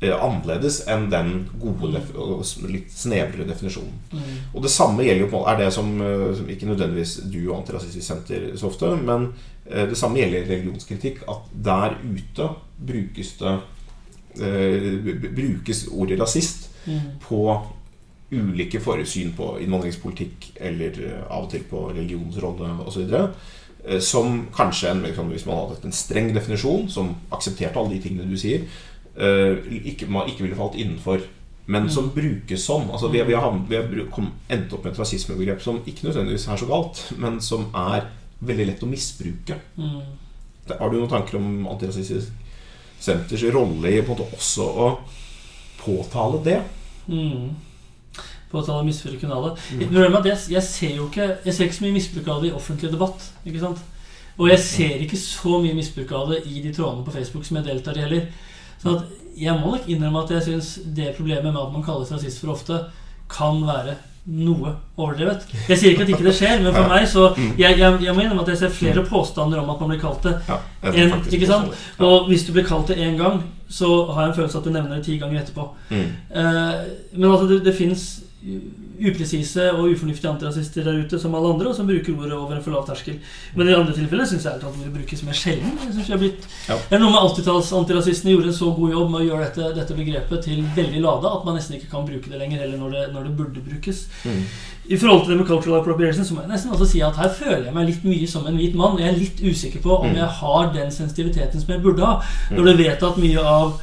[0.00, 3.96] eh, annerledes enn den gode og litt snevrere definisjonen.
[4.12, 4.32] Mm.
[4.54, 8.06] Og det samme gjelder jo er det som, eh, som ikke nødvendigvis du og Antirasistisk
[8.06, 11.24] Senter så ofte, men eh, det samme gjelder religionskritikk.
[11.30, 13.54] At der ute brukes det
[14.40, 17.00] eh, brukes ordet rasist mm.
[17.20, 17.40] på
[18.30, 23.14] ulike foresyn på innvandringspolitikk eller eh, av og til på religionsrolle osv.
[23.86, 27.96] Eh, som kanskje, en, liksom, hvis man hadde hatt en streng definisjon som aksepterte alle
[27.96, 28.66] de tingene du sier,
[29.14, 31.24] eh, ikke, man ikke ville falt innenfor.
[31.66, 32.12] Men som mm.
[32.14, 32.90] brukes sånn.
[32.94, 36.60] Altså, vi, vi, har, vi har endt opp med et rasismebegrep som ikke nødvendigvis er
[36.60, 38.06] så galt, men som er
[38.38, 39.58] veldig lett å misbruke.
[39.76, 40.00] Mm.
[40.72, 42.32] Har du noen tanker om Antirasistisk
[43.00, 44.90] Senters rolle i på en måte også å
[45.82, 46.60] påtale det?
[47.06, 47.54] Mm
[48.50, 49.52] Påtale misbruk av det.
[49.74, 49.94] Mm.
[50.24, 52.92] Jeg, jeg, ser jo ikke Jeg ser ikke så mye misbruk av det i offentlig
[52.92, 53.24] debatt.
[53.44, 53.80] Ikke sant?
[54.36, 57.58] Og jeg ser ikke så mye misbruk av det i de trådene på Facebook som
[57.58, 58.28] jeg deltar i heller.
[58.82, 58.94] Så
[59.36, 62.54] jeg må nok innrømme at jeg syns det problemet med at man kalles rasist for
[62.54, 62.78] ofte,
[63.32, 63.96] kan være
[64.26, 65.44] noe overdrevet.
[65.68, 67.52] Jeg sier ikke at ikke det skjer, men for meg så mm.
[67.60, 70.26] jeg, jeg, jeg, må innrømme at jeg ser flere påstander om at man blir kalt
[70.26, 70.34] det.
[70.48, 70.58] Ja,
[70.90, 71.76] en, ikke sant?
[72.02, 74.72] Og hvis du blir kalt det én gang, så har jeg en følelse at du
[74.74, 75.68] nevner det ti ganger etterpå.
[75.90, 76.08] Mm.
[76.30, 76.74] Uh,
[77.14, 78.06] men altså, det, det fins
[78.96, 82.62] upresise og ufornuftige antirasister der ute som alle andre, og som bruker ordet over en
[82.64, 83.18] for lav terskel.
[83.56, 85.74] Men i andre tilfeller syns jeg at ordet brukes mer sjelden.
[85.82, 86.78] Jeg synes jeg har blitt, ja.
[86.88, 89.98] Det er noe med 80-tallsantirasistene gjorde en så god jobb med å gjøre dette, dette,
[89.98, 93.04] begrepet til veldig lada at man nesten ikke kan bruke det lenger heller når det,
[93.16, 94.06] når det burde brukes.
[94.24, 94.40] Mm.
[94.86, 97.32] I forhold til det med cultural appropriation så må jeg nesten også si at her
[97.34, 99.00] føler jeg meg litt mye som en hvit mann.
[99.02, 100.20] Jeg er litt usikker på om mm.
[100.22, 102.20] jeg har den sensitiviteten som jeg burde ha,
[102.54, 102.70] når mm.
[102.70, 103.76] du vet at mye av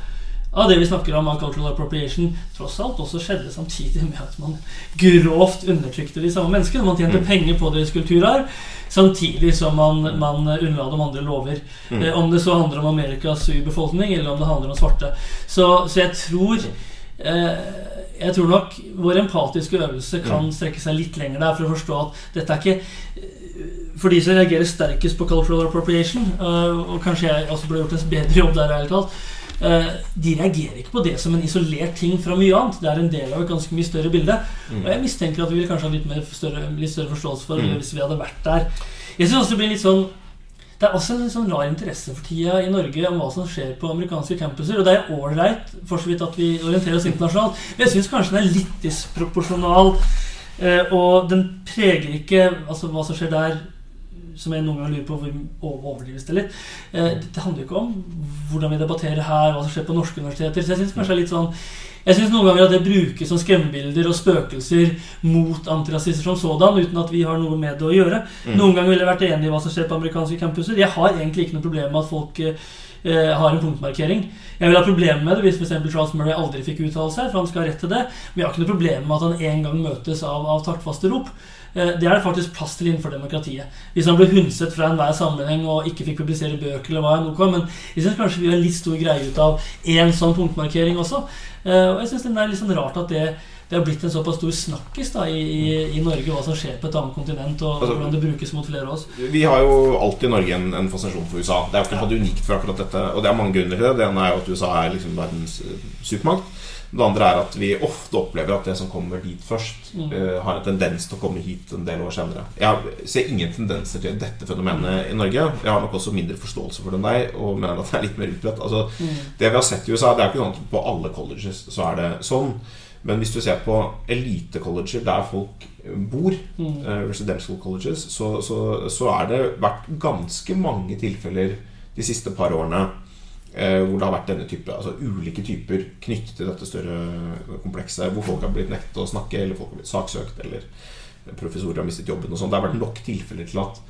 [0.54, 4.36] av det vi snakker om av cultural appropriation, tross alt også skjedde samtidig med at
[4.38, 4.54] man
[5.02, 6.86] grovt undertrykte de samme menneskene.
[6.86, 7.26] Man tjente mm.
[7.26, 8.46] penger på deres kulturarv,
[8.94, 11.64] samtidig som man, man unnla dem andre lover.
[11.90, 12.04] Mm.
[12.04, 15.16] Eh, om det så handler om Amerikas urbefolkning, eller om det handler om svarte.
[15.48, 16.70] Så, så jeg tror
[17.18, 17.52] eh,
[18.22, 20.54] jeg tror nok vår empatiske øvelse kan mm.
[20.54, 23.30] strekke seg litt lenger der for å forstå at dette er ikke eh,
[23.98, 27.94] for de som reagerer sterkest på cultural appropriation, uh, og kanskje jeg også burde gjort
[27.94, 31.94] en bedre jobb der, ærlig talt, Eh, de reagerer ikke på det som en isolert
[31.96, 32.80] ting fra mye annet.
[32.82, 34.40] Det er en del av et ganske mye større bilde.
[34.72, 34.82] Mm.
[34.82, 37.70] Og jeg mistenker at vi ville kanskje ha litt, større, litt større forståelse for det
[37.70, 37.78] mm.
[37.80, 38.68] hvis vi hadde vært der.
[39.20, 40.04] Jeg synes også Det blir litt sånn
[40.84, 43.70] det er også en sånn rar interesse for tida i Norge om hva som skjer
[43.80, 44.82] på amerikanske campuser.
[44.82, 47.62] Og det er ålreit for så vidt at vi orienterer oss internasjonalt.
[47.78, 49.94] Men jeg syns kanskje den er litt disproporsjonal.
[50.60, 53.56] Eh, og den preger ikke altså hva som skjer der
[54.40, 56.60] som jeg noen ganger lurer på hvor overdrives det litt.
[56.92, 57.96] Eh, det handler jo ikke om
[58.52, 60.62] hvordan vi debatterer her, hva som skjer på norske universiteter.
[60.62, 61.52] Så jeg synes kanskje det er litt sånn
[62.04, 64.90] jeg synes noen ganger at det brukes som skremmebilder og spøkelser
[65.24, 68.26] mot antirasister som sådan, uten at vi har noe med det å gjøre.
[68.44, 68.58] Mm.
[68.60, 70.80] Noen ganger ville jeg vært enig i hva som skjer på amerikanske campuser.
[70.80, 74.26] Jeg har egentlig ikke noe problem med at folk eh, har en punktmarkering.
[74.60, 75.88] Jeg vil ha problemer med det hvis f.eks.
[75.94, 78.04] Charles Murray aldri fikk uttale seg, for han skal ha rett til det.
[78.34, 81.12] Men jeg har ikke noe problem med at han en gang møtes av, av taktfaste
[81.14, 81.32] rop.
[81.74, 83.80] Eh, det er det faktisk plass til innenfor demokratiet.
[83.94, 87.50] Hvis han ble hundset fra enhver sammenheng og ikke fikk publisere bøker, eller hva noe,
[87.50, 91.26] men jeg syns kanskje vi har litt stor greie ut av én sånn punktmarkering også.
[91.64, 93.24] Eh, og jeg syns det er litt sånn rart at det,
[93.72, 96.92] det har blitt en såpass stor snakkis da, i, i, Norge hva som skjer på
[96.92, 99.08] et annet kontinent, og altså, hvordan det brukes mot flere av oss.
[99.18, 101.64] Vi har jo alltid i Norge en, en fascinasjon for USA.
[101.72, 103.08] Det er jo ikke noe unikt for akkurat dette.
[103.16, 103.96] Og det er mange grunner til det.
[103.98, 105.58] Det ene er jo at USA er liksom verdens
[106.04, 106.62] supermakt.
[106.94, 110.12] Det andre er at vi ofte opplever at det som kommer dit først, mm.
[110.14, 112.46] uh, har en tendens til å komme hit en del år senere.
[112.60, 115.48] Jeg ser ingen tendenser til dette fenomenet i Norge.
[115.64, 118.08] Jeg har nok også mindre forståelse for det enn deg og mener at det er
[118.08, 118.62] litt mer utbredt.
[118.62, 119.20] Altså, mm.
[119.42, 121.90] Det vi har sett i USA, det er ikke sånn at på alle colleges så
[121.90, 122.56] er det sånn.
[123.04, 123.76] Men hvis du ser på
[124.08, 126.86] elitecolleger der folk bor, Mm.
[126.86, 131.58] eh, residential colleges, så, så, så er det vært ganske mange tilfeller
[131.96, 132.86] de siste par årene
[133.54, 136.96] hvor det har vært denne type, altså ulike typer knyttet til dette større
[137.62, 140.66] komplekset, hvor folk har blitt nektet å snakke, eller folk har blitt saksøkt, eller
[141.38, 142.50] professorer har mistet jobben og sånt.
[142.50, 143.84] Det har vært nok tilfeller til at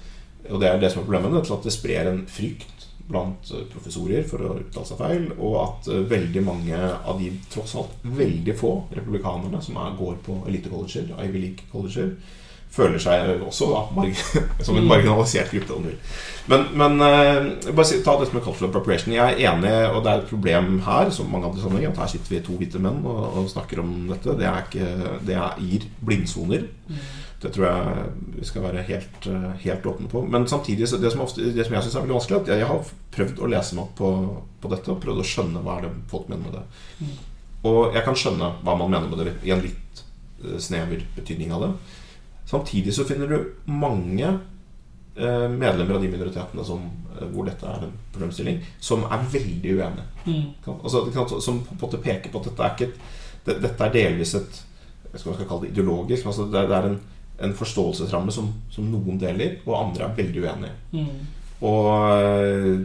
[0.51, 3.65] og det er det som er problemet, til at det sprer en frykt blant eh,
[3.71, 8.03] professorer for å uttale seg feil, og at eh, veldig mange av de tross alt
[8.03, 12.15] veldig få republikanerne som er, går på elitecolleger, Ivy League-colleger,
[12.73, 14.05] føler seg også da,
[14.65, 15.93] som en marginalisert gruppe.
[16.49, 19.13] Men, men eh, bare ta dette med cultural appropriation.
[19.15, 22.13] Jeg er enig, og det er et problem her, som mange andre sammenhenger, at her
[22.15, 24.35] sitter vi to hvite menn og, og snakker om dette.
[24.39, 26.65] Det, er ikke, det er, gir blindsoner.
[27.43, 29.29] Det tror jeg vi skal være helt,
[29.63, 30.23] helt åpne på.
[30.31, 32.71] Men samtidig, det som, ofte, det som jeg syns er veldig vanskelig, at jeg, jeg
[32.71, 34.11] har prøvd å lese meg opp på,
[34.63, 36.65] på dette og prøvd å skjønne hva er det folk mener med det.
[37.03, 37.17] Mm.
[37.69, 40.03] Og jeg kan skjønne hva man mener med det i en litt
[40.43, 41.75] eh, snever betydning av det.
[42.49, 43.37] Samtidig så finner du
[43.71, 44.27] mange
[45.15, 46.83] eh, medlemmer av de minoritetene som,
[47.19, 50.05] eh, hvor dette er en problemstilling, som er veldig uenige.
[50.25, 50.43] Mm.
[50.65, 52.99] Kan- Altså, kan- som på en måte peker på at dette er, ikke et,
[53.45, 54.63] det, dette er delvis et
[55.13, 56.25] det ideologisk.
[56.25, 56.99] Altså det, det er en,
[57.39, 60.71] en forståelsesramme som, som noen deler, og andre er veldig uenige.
[60.91, 61.27] Mm.
[61.63, 61.85] Og
[62.19, 62.79] eh,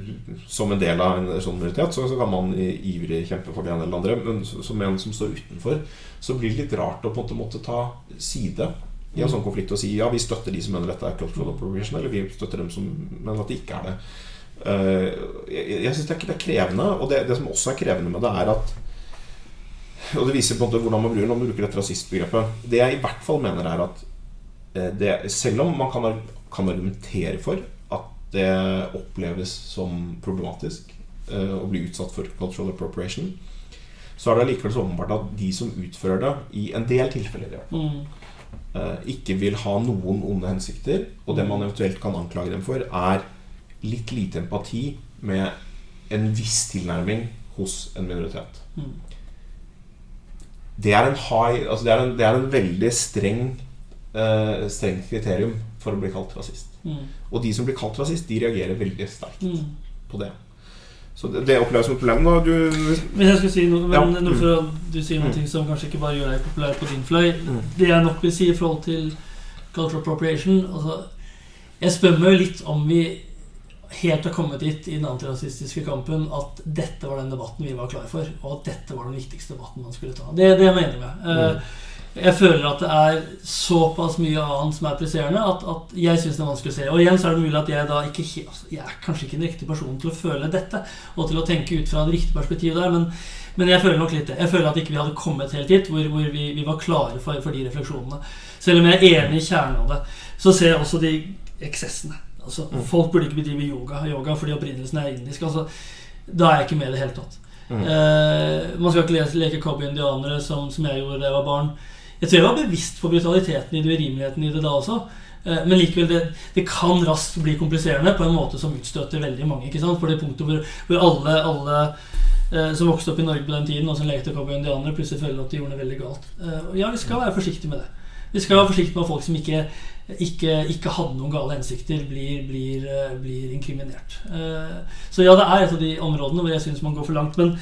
[0.47, 3.73] som en del av en sånn minoritet så, så kan man ivrig kjempe for det
[3.73, 4.17] ene eller andre.
[4.23, 5.81] Men som en som står utenfor,
[6.21, 8.69] så blir det litt rart å på en måte ta side
[9.19, 11.53] i en sånn konflikt og si ja, vi støtter de som mener dette er cultural
[11.53, 13.95] appropriation, eller vi støtter dem som mener at det ikke er det.
[14.59, 15.07] Eh,
[15.55, 18.35] jeg jeg syns det, er krevende, og det, det som også er krevende med det,
[18.43, 18.77] er at
[20.17, 22.53] Og det viser på en måte hvordan man bruker, man bruker dette rasistbegrepet.
[22.71, 24.05] Det jeg i hvert fall mener, er at
[24.79, 26.07] eh, det, selv om man kan,
[26.55, 27.61] kan argumentere for
[27.93, 28.49] at det
[28.97, 30.95] oppleves som problematisk
[31.29, 33.35] eh, å bli utsatt for cultural appropriation,
[34.19, 37.53] så er det likevel så åpenbart at de som utfører det, i en del tilfeller
[37.53, 38.01] i hvert fall,
[39.09, 41.07] ikke vil ha noen onde hensikter.
[41.27, 43.25] Og det man eventuelt kan anklage dem for, er
[43.83, 45.51] litt lite empati med
[46.15, 48.61] en viss tilnærming hos en minoritet.
[48.77, 48.93] Mm.
[50.79, 53.41] Det er en high Altså det er en, det er en veldig streng
[54.15, 56.77] eh, strengt kriterium for å bli kalt rasist.
[56.85, 57.07] Mm.
[57.33, 59.75] Og de som blir kalt rasist, de reagerer veldig sterkt Mm.
[60.09, 60.31] på det.
[61.19, 62.25] Så det, det oppleves som et problem.
[62.25, 62.35] Da.
[62.47, 62.71] Du,
[63.19, 64.21] Hvis jeg skulle si noe, men Ja.
[64.23, 65.47] noe for at du sier noe Mm.
[65.51, 67.63] som kanskje ikke bare gjør deg populær på din fløy Mm.
[67.79, 69.17] Det jeg nok vil si i forhold til
[69.75, 71.03] cultural appropriation altså,
[71.81, 73.21] Jeg spør meg litt om vi
[74.03, 77.87] helt har kommet dit i den antirasistiske kampen at dette var den debatten vi var
[77.89, 80.25] klar for, og at dette var den viktigste debatten man skulle ta.
[80.37, 81.25] Det, det mener jeg med.
[81.25, 81.61] Mm.
[82.17, 86.39] Jeg føler at det er såpass mye annet som er presserende at, at jeg syns
[86.39, 86.87] det er vanskelig å se.
[86.91, 89.37] Og igjen så er det mulig at jeg da ikke altså, Jeg er kanskje ikke
[89.37, 90.83] den riktige personen til å føle dette,
[91.15, 93.09] og til å tenke ut fra et riktig perspektiv der, men,
[93.61, 94.39] men jeg føler nok litt det.
[94.41, 97.21] Jeg føler at ikke vi hadde kommet helt dit hvor, hvor vi, vi var klare
[97.23, 98.23] for, for de refleksjonene.
[98.59, 100.01] Selv om jeg er enig i kjernen av det,
[100.39, 101.13] så ser jeg også de
[101.69, 102.19] eksessene.
[102.49, 102.85] Altså, Mm.
[102.85, 105.43] Folk burde ikke bedrive yoga, yoga fordi opprinnelsen er indisk.
[105.43, 105.67] Altså,
[106.27, 107.39] da er jeg ikke med i det hele tatt.
[107.69, 107.83] Mm.
[107.85, 111.69] Uh, man skal ikke leke cowboy-indianere som, som jeg gjorde da jeg var barn.
[112.21, 115.01] Jeg tror jeg var bevisst på brutaliteten i det, urimeligheten i det da også.
[115.45, 116.23] Eh, men likevel, det,
[116.55, 119.69] det kan raskt bli kompliserende på en måte som utstøter veldig mange.
[119.69, 120.01] ikke sant?
[120.01, 121.79] For det punktet hvor, hvor alle, alle
[122.53, 125.45] eh, som vokste opp i Norge på den tiden, og som lekte cowboy-indianere, plutselig føler
[125.45, 126.27] at de gjorde noe veldig galt.
[126.43, 127.95] Eh, ja, vi skal være forsiktige med det.
[128.33, 129.63] Vi skal være forsiktige med folk som ikke,
[130.17, 134.15] ikke, ikke hadde noen gale hensikter, blir, blir, eh, blir inkriminert.
[134.33, 134.79] Eh,
[135.11, 137.37] Så ja, det er et av de områdene hvor jeg syns man går for langt.
[137.37, 137.53] Men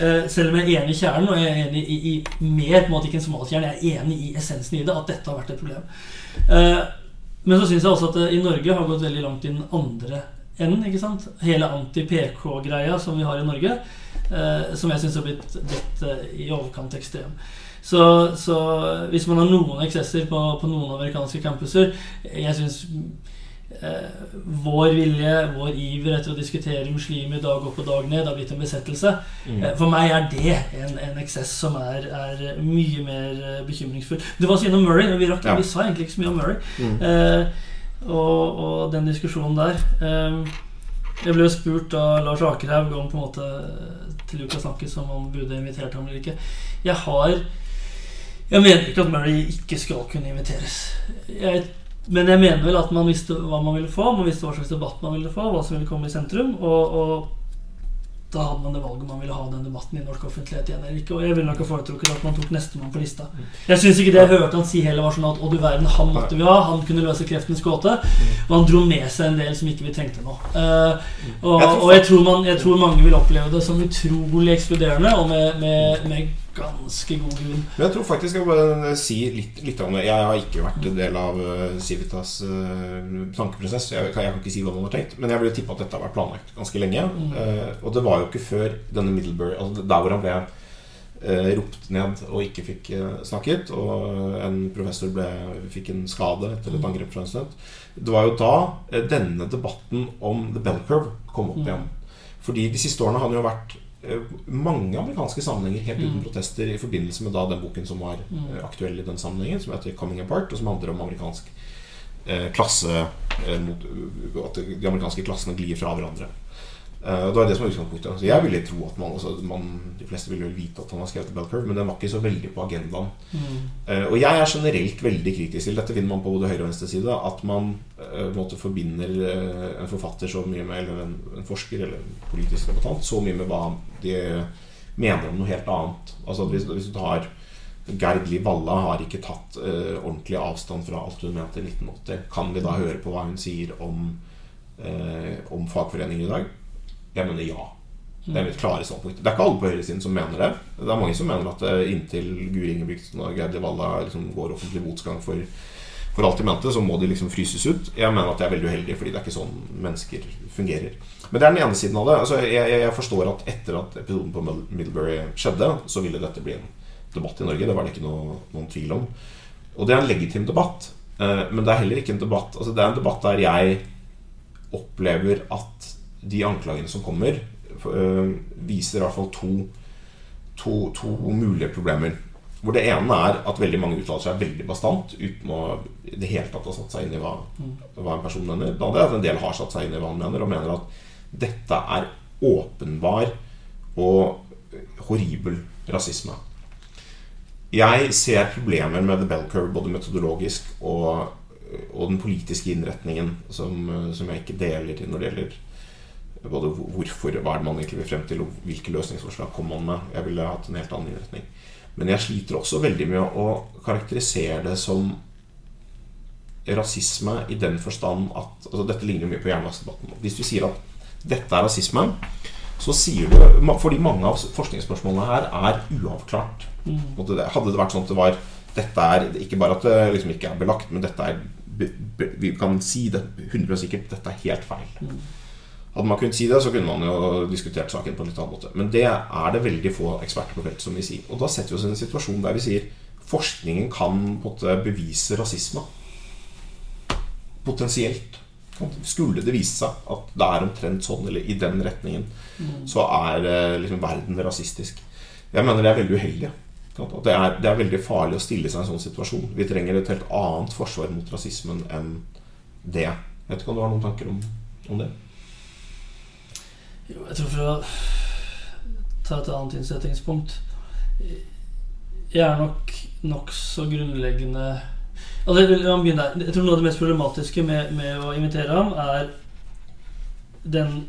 [0.00, 2.80] eh, selv om jeg er enig i kjernen, og jeg er enig i, i mer
[2.80, 5.28] på en måte ikke en smalkjern, jeg er enig i essensen i det, at dette
[5.28, 5.84] har vært et problem.
[7.44, 9.62] Men så syns jeg også at det i Norge har gått veldig langt i den
[9.72, 10.22] andre
[10.60, 10.84] enden.
[10.86, 11.28] ikke sant?
[11.44, 13.78] Hele anti-PK-greia som vi har i Norge,
[14.76, 16.04] som jeg syns har blitt, blitt
[16.36, 17.32] i overkant ekstrem.
[17.82, 18.56] Så, så
[19.10, 21.94] hvis man har noen eksesser på, på noen amerikanske campuser
[22.28, 22.82] Jeg syns
[23.80, 24.08] eh,
[24.64, 28.50] vår vilje, vår iver etter å diskutere muslimer dag opp og dag ned har blitt
[28.52, 29.12] en besettelse.
[29.46, 29.62] Mm.
[29.64, 34.20] Eh, For meg er det en, en eksess som er, er mye mer eh, bekymringsfull.
[34.40, 35.56] Du var så innom Murray, men vi, rakk, Ja.
[35.56, 36.58] vi sa egentlig ikke så mye om Murray.
[36.78, 36.98] Mm.
[37.10, 37.68] Eh,
[38.10, 40.36] og, og den diskusjonen der eh,
[41.26, 43.48] Jeg ble jo spurt av Lars Akerhaug om på en måte
[44.30, 46.32] til Lukas snakket som om burde invitert ham eller ikke.
[46.86, 47.34] Jeg har
[48.50, 50.78] Jeg mener ikke at Murray ikke skal kunne inviteres.
[51.30, 51.62] Jeg,
[52.10, 54.72] men jeg mener vel at man visste hva man ville få, man visste hva slags
[54.72, 56.56] debatt man ville få, hva som ville komme i sentrum.
[56.58, 57.28] Og, og
[58.30, 60.82] da hadde man det valget om man ville ha den debatten i norsk offentlighet igjen
[60.84, 61.14] eller ikke.
[61.16, 63.26] Og jeg ville nok ha foretrukket at man tok nestemann på lista.
[63.66, 65.88] Jeg syns ikke det jeg hørte han si heller var sånn at å du verden,
[65.98, 67.96] han måtte vi ha, han kunne løse kreftens gåte.
[68.48, 70.36] Og han dro med seg en del som ikke vi trengte nå.
[70.54, 71.10] Eh,
[71.42, 74.54] og, Jeg tror og jeg tror, man, jeg tror mange vil oppleve det som utrolig
[74.54, 77.64] ekskluderende og med, med, med ganske god grunn.
[77.76, 80.04] Men jeg tror faktisk jeg bare si litt, litt om det.
[80.06, 83.90] Jeg har ikke vært en del av uh, Civitas uh, tankeprosess.
[83.92, 85.82] Jeg, kan, jeg, kan ikke si hva man har tenkt, men jeg vil tippe at
[85.84, 87.04] dette har vært planlagt ganske lenge.
[87.10, 87.34] Mm.
[87.34, 90.40] Uh, og det var jo ikke før denne Middlebury altså Der hvor han ble
[91.20, 92.86] ropt ned og ikke fikk
[93.28, 95.26] snakket, og en professor ble,
[95.68, 96.86] fikk en skade etter et Mm.
[96.88, 97.52] angrep fra en student.
[97.94, 101.66] Det var jo da denne debatten om the bell curve kom opp Mm.
[101.66, 101.84] igjen.
[102.40, 103.76] Fordi de siste årene har han jo vært
[104.46, 106.22] mange amerikanske sammenhenger helt uten Mm.
[106.24, 108.56] protester i forbindelse med da den boken som var Mm.
[108.56, 111.50] eh, aktuell i den sammenhengen, som heter 'Coming Apart', og som handler om amerikansk
[112.26, 113.06] eh, klasse
[113.48, 113.84] eh, mot,
[114.44, 116.26] At de amerikanske klassene glir fra hverandre.
[117.04, 118.18] Eh, det var det som var utgangspunktet.
[118.20, 121.00] Så jeg ville tro at man, altså, man De fleste ville vel vite at han
[121.00, 123.08] har skrevet Bell Curve, men den var ikke så veldig på agendaen.
[123.32, 123.56] Mm.
[123.88, 126.68] Uh, og jeg er generelt veldig kritisk til dette finner man på både høyre og
[126.68, 127.16] venstre side.
[127.30, 129.14] At man uh, måte forbinder
[129.80, 133.36] en forfatter så mye med Eller en, en forsker eller en politisk debattant så mye
[133.36, 133.62] med hva
[134.02, 134.16] de
[135.00, 136.16] mener om noe helt annet.
[136.26, 137.30] Altså Hvis, hvis du tar
[137.90, 142.26] Gerd Liv Valla har ikke tatt ordentlig avstand fra alt hun mente i 1980.
[142.30, 144.12] Kan vi da høre på hva hun sier om,
[145.50, 146.44] om fagforeninger i dag?
[147.14, 147.66] Jeg mener ja.
[148.24, 149.18] Det er mitt klare standpunkt.
[149.22, 150.50] Det er ikke alle på høyresiden som mener det.
[150.76, 153.64] Det er mange som mener at eh, inntil Guri Ingebrigtsen og Geir Liv
[154.04, 155.40] liksom går offentlig botsgang for,
[156.14, 157.90] for alt de mente, så må de liksom fryses ut.
[157.96, 159.56] Jeg mener at det er veldig uheldig, fordi det er ikke sånn
[159.86, 160.98] mennesker fungerer.
[161.30, 162.18] Men det er den ene siden av det.
[162.26, 166.58] Altså, jeg, jeg forstår at etter at episoden på Middlebury skjedde, så ville dette bli
[166.58, 166.68] en
[167.14, 167.66] debatt i Norge.
[167.70, 169.06] Det var det ikke noe, noen tvil om.
[169.78, 170.90] Og det er en legitim debatt.
[171.20, 173.74] Eh, men det er heller ikke en debatt Altså Det er en debatt der jeg
[174.72, 175.88] opplever at
[176.20, 178.32] de anklagene som kommer, eh,
[178.66, 179.52] viser i hvert fall to,
[180.60, 182.16] to, to mulige problemer.
[182.60, 185.60] Hvor det ene er at veldig mange uttaler seg veldig bastant uten å
[186.04, 187.38] i det hele tatt ha satt seg inn i hva,
[187.96, 188.74] hva en person mener.
[188.76, 190.74] Det er at en del har satt seg inn i hva han mener, og mener
[190.74, 191.00] at
[191.30, 192.10] dette er
[192.44, 193.32] åpenbar
[194.00, 194.76] og
[195.08, 195.56] horribel
[195.90, 196.36] rasisme.
[197.72, 201.30] Jeg ser problemer med The Bell Curve både metodologisk og,
[201.94, 205.58] og den politiske innretningen som, som jeg ikke deler til når det gjelder
[206.48, 209.90] både hvorfor, hva er det man egentlig vil frem til, og hvilke løsningsforslag kommer man
[209.90, 210.14] med.
[210.16, 211.48] Jeg ville hatt en helt annen innretning.
[211.98, 213.48] Men jeg sliter også veldig med å
[213.84, 215.10] karakterisere det som
[216.76, 220.14] rasisme i den forstand at altså Dette ligner mye på jernbanedebatten.
[220.22, 220.80] Hvis du sier at
[221.26, 222.06] dette er rasisme,
[222.80, 226.64] så sier du Fordi mange av forskningsspørsmålene her er uavklart.
[226.86, 227.00] Mm.
[227.18, 228.38] Hadde det vært sånn at det var
[228.70, 231.40] Dette er ikke bare at det liksom ikke er belagt, men dette er
[232.40, 234.08] Vi kan si det 100 sikkert.
[234.12, 234.88] Dette er helt feil.
[235.00, 235.20] Mm.
[235.94, 238.52] Hadde man kunnet si det, så kunne man jo diskutert saken på en litt annen
[238.54, 238.70] måte.
[238.78, 241.18] Men det er det veldig få eksperter på feltet som vil si.
[241.28, 242.86] Og da setter vi oss i en situasjon der vi sier
[243.30, 245.82] forskningen kan måte bevise rasisme.
[247.64, 248.38] Potensielt.
[249.04, 252.24] Skulle det vise seg at det er omtrent sånn, eller i den retningen,
[252.60, 252.86] Mm.
[252.88, 254.98] så er eh, liksom verden rasistisk.
[255.52, 256.50] Jeg mener det er veldig uheldig.
[257.24, 259.46] Det er, det er veldig farlig å stille seg i en sånn situasjon.
[259.56, 262.10] Vi trenger et helt annet forsvar mot rasismen enn
[262.84, 263.06] det.
[263.06, 264.40] Jeg vet ikke om du har noen tanker om,
[264.90, 265.08] om det?
[267.10, 267.76] Jo, jeg tror for å
[269.26, 270.56] ta et annet innsettingspunkt
[272.30, 272.92] Jeg er nok
[273.26, 274.66] nokså grunnleggende
[275.44, 275.68] altså, jeg,
[276.04, 279.32] vil, jeg tror noe av det mest problematiske med, med å invitere ham, er
[280.62, 281.02] den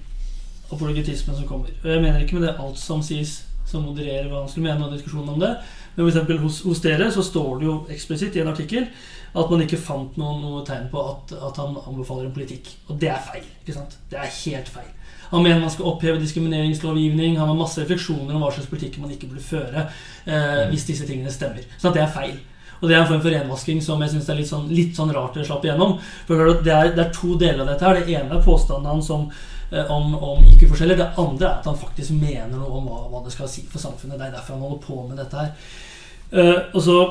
[0.71, 1.71] apologetismen som kommer.
[1.83, 4.87] Og jeg mener ikke med det alt som sies, som modererer hva han skulle mene
[4.87, 5.51] og diskusjonen om det.
[5.95, 8.87] Men for hos, hos dere så står det jo eksplisitt i en artikkel
[9.31, 12.71] at man ikke fant noe, noe tegn på at, at han anbefaler en politikk.
[12.89, 13.45] Og det er feil.
[13.61, 13.95] ikke sant?
[14.11, 14.89] Det er helt feil.
[15.31, 17.37] Han mener man skal oppheve diskrimineringslovgivning.
[17.39, 21.07] Han har masse refleksjoner om hva slags politikk man ikke burde føre eh, hvis disse
[21.07, 21.63] tingene stemmer.
[21.79, 22.35] Så det er feil.
[22.81, 25.13] Og det er en form for renvasking som jeg synes er litt sånn, litt sånn
[25.13, 25.95] rart dere slapp igjennom.
[26.27, 27.99] For det er, det er to deler av dette her.
[28.01, 29.27] Det ene er påstanden hans om,
[29.69, 30.99] eh, om, om IQ-forskjeller.
[30.99, 33.83] Det andre er at han faktisk mener noe om hva, hva det skal si for
[33.83, 34.17] samfunnet.
[34.17, 35.53] Det er derfor han holder på med dette her.
[36.31, 37.01] Uh, og så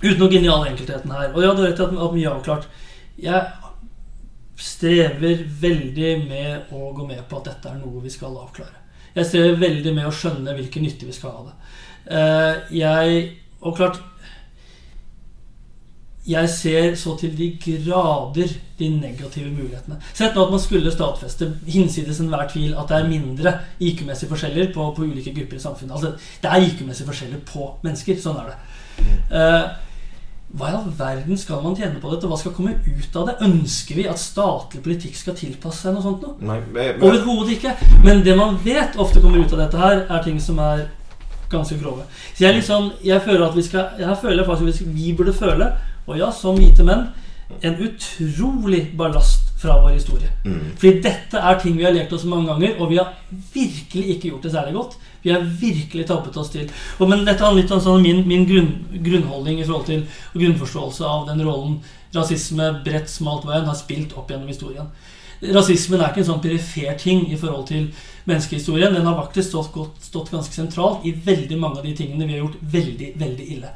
[0.00, 1.26] Uten å gå inn i all enkeltheten her.
[1.34, 2.62] Og ja, du vet at, at mye er avklart.
[3.20, 3.40] Jeg
[4.60, 8.76] strever veldig med å gå med på at dette er noe vi skal avklare.
[9.14, 11.56] Jeg strever veldig med å skjønne hvilken nytte vi skal ha av det.
[12.16, 13.98] Eh, jeg Og klart
[16.30, 19.96] jeg ser så til de grader de negative mulighetene.
[20.14, 24.72] Sett nå at man skulle stadfeste hinsides enhver tvil at det er mindre IQ-messige forskjeller
[24.74, 25.96] på, på, ulike grupper i samfunnet.
[25.96, 28.20] Altså, det er IQ-messige forskjeller på mennesker.
[28.20, 28.58] Sånn er det.
[29.32, 29.89] Uh,
[30.50, 32.26] hva i all verden skal man tjene på dette?
[32.26, 33.36] Hva skal komme ut av det?
[33.46, 36.34] Ønsker vi at statlig politikk skal tilpasse seg noe sånt noe?
[36.42, 37.76] Nei, men, Overhodet ikke.
[38.02, 40.88] Men det man vet ofte kommer ut av dette her, er ting som er
[41.50, 42.02] ganske grove.
[42.34, 45.70] Så jeg liksom, jeg føler at vi skal Jeg føler faktisk at vi burde føle,
[46.06, 47.08] og ja, som hvite menn
[47.66, 50.30] en utrolig ballast fra vår historie.
[50.44, 50.74] Mm.
[50.78, 53.14] Fordi dette er ting vi har lekt oss mange ganger, og vi har
[53.54, 54.98] virkelig ikke gjort det særlig godt.
[55.22, 56.66] Vi har virkelig tappet oss til.
[56.98, 58.72] Og, men dette handler litt om sånn min, min grunn,
[59.04, 61.80] grunnholdning i forhold til og grunnforståelse av den rollen
[62.14, 64.88] rasisme, bredt, smalt veien, har spilt opp gjennom historien.
[65.40, 67.86] Rasismen er ikke en sånn perifer ting i forhold til
[68.28, 68.92] menneskehistorien.
[68.92, 72.36] Den har faktisk stått, godt, stått ganske sentralt i veldig mange av de tingene vi
[72.36, 73.72] har gjort veldig, veldig ille.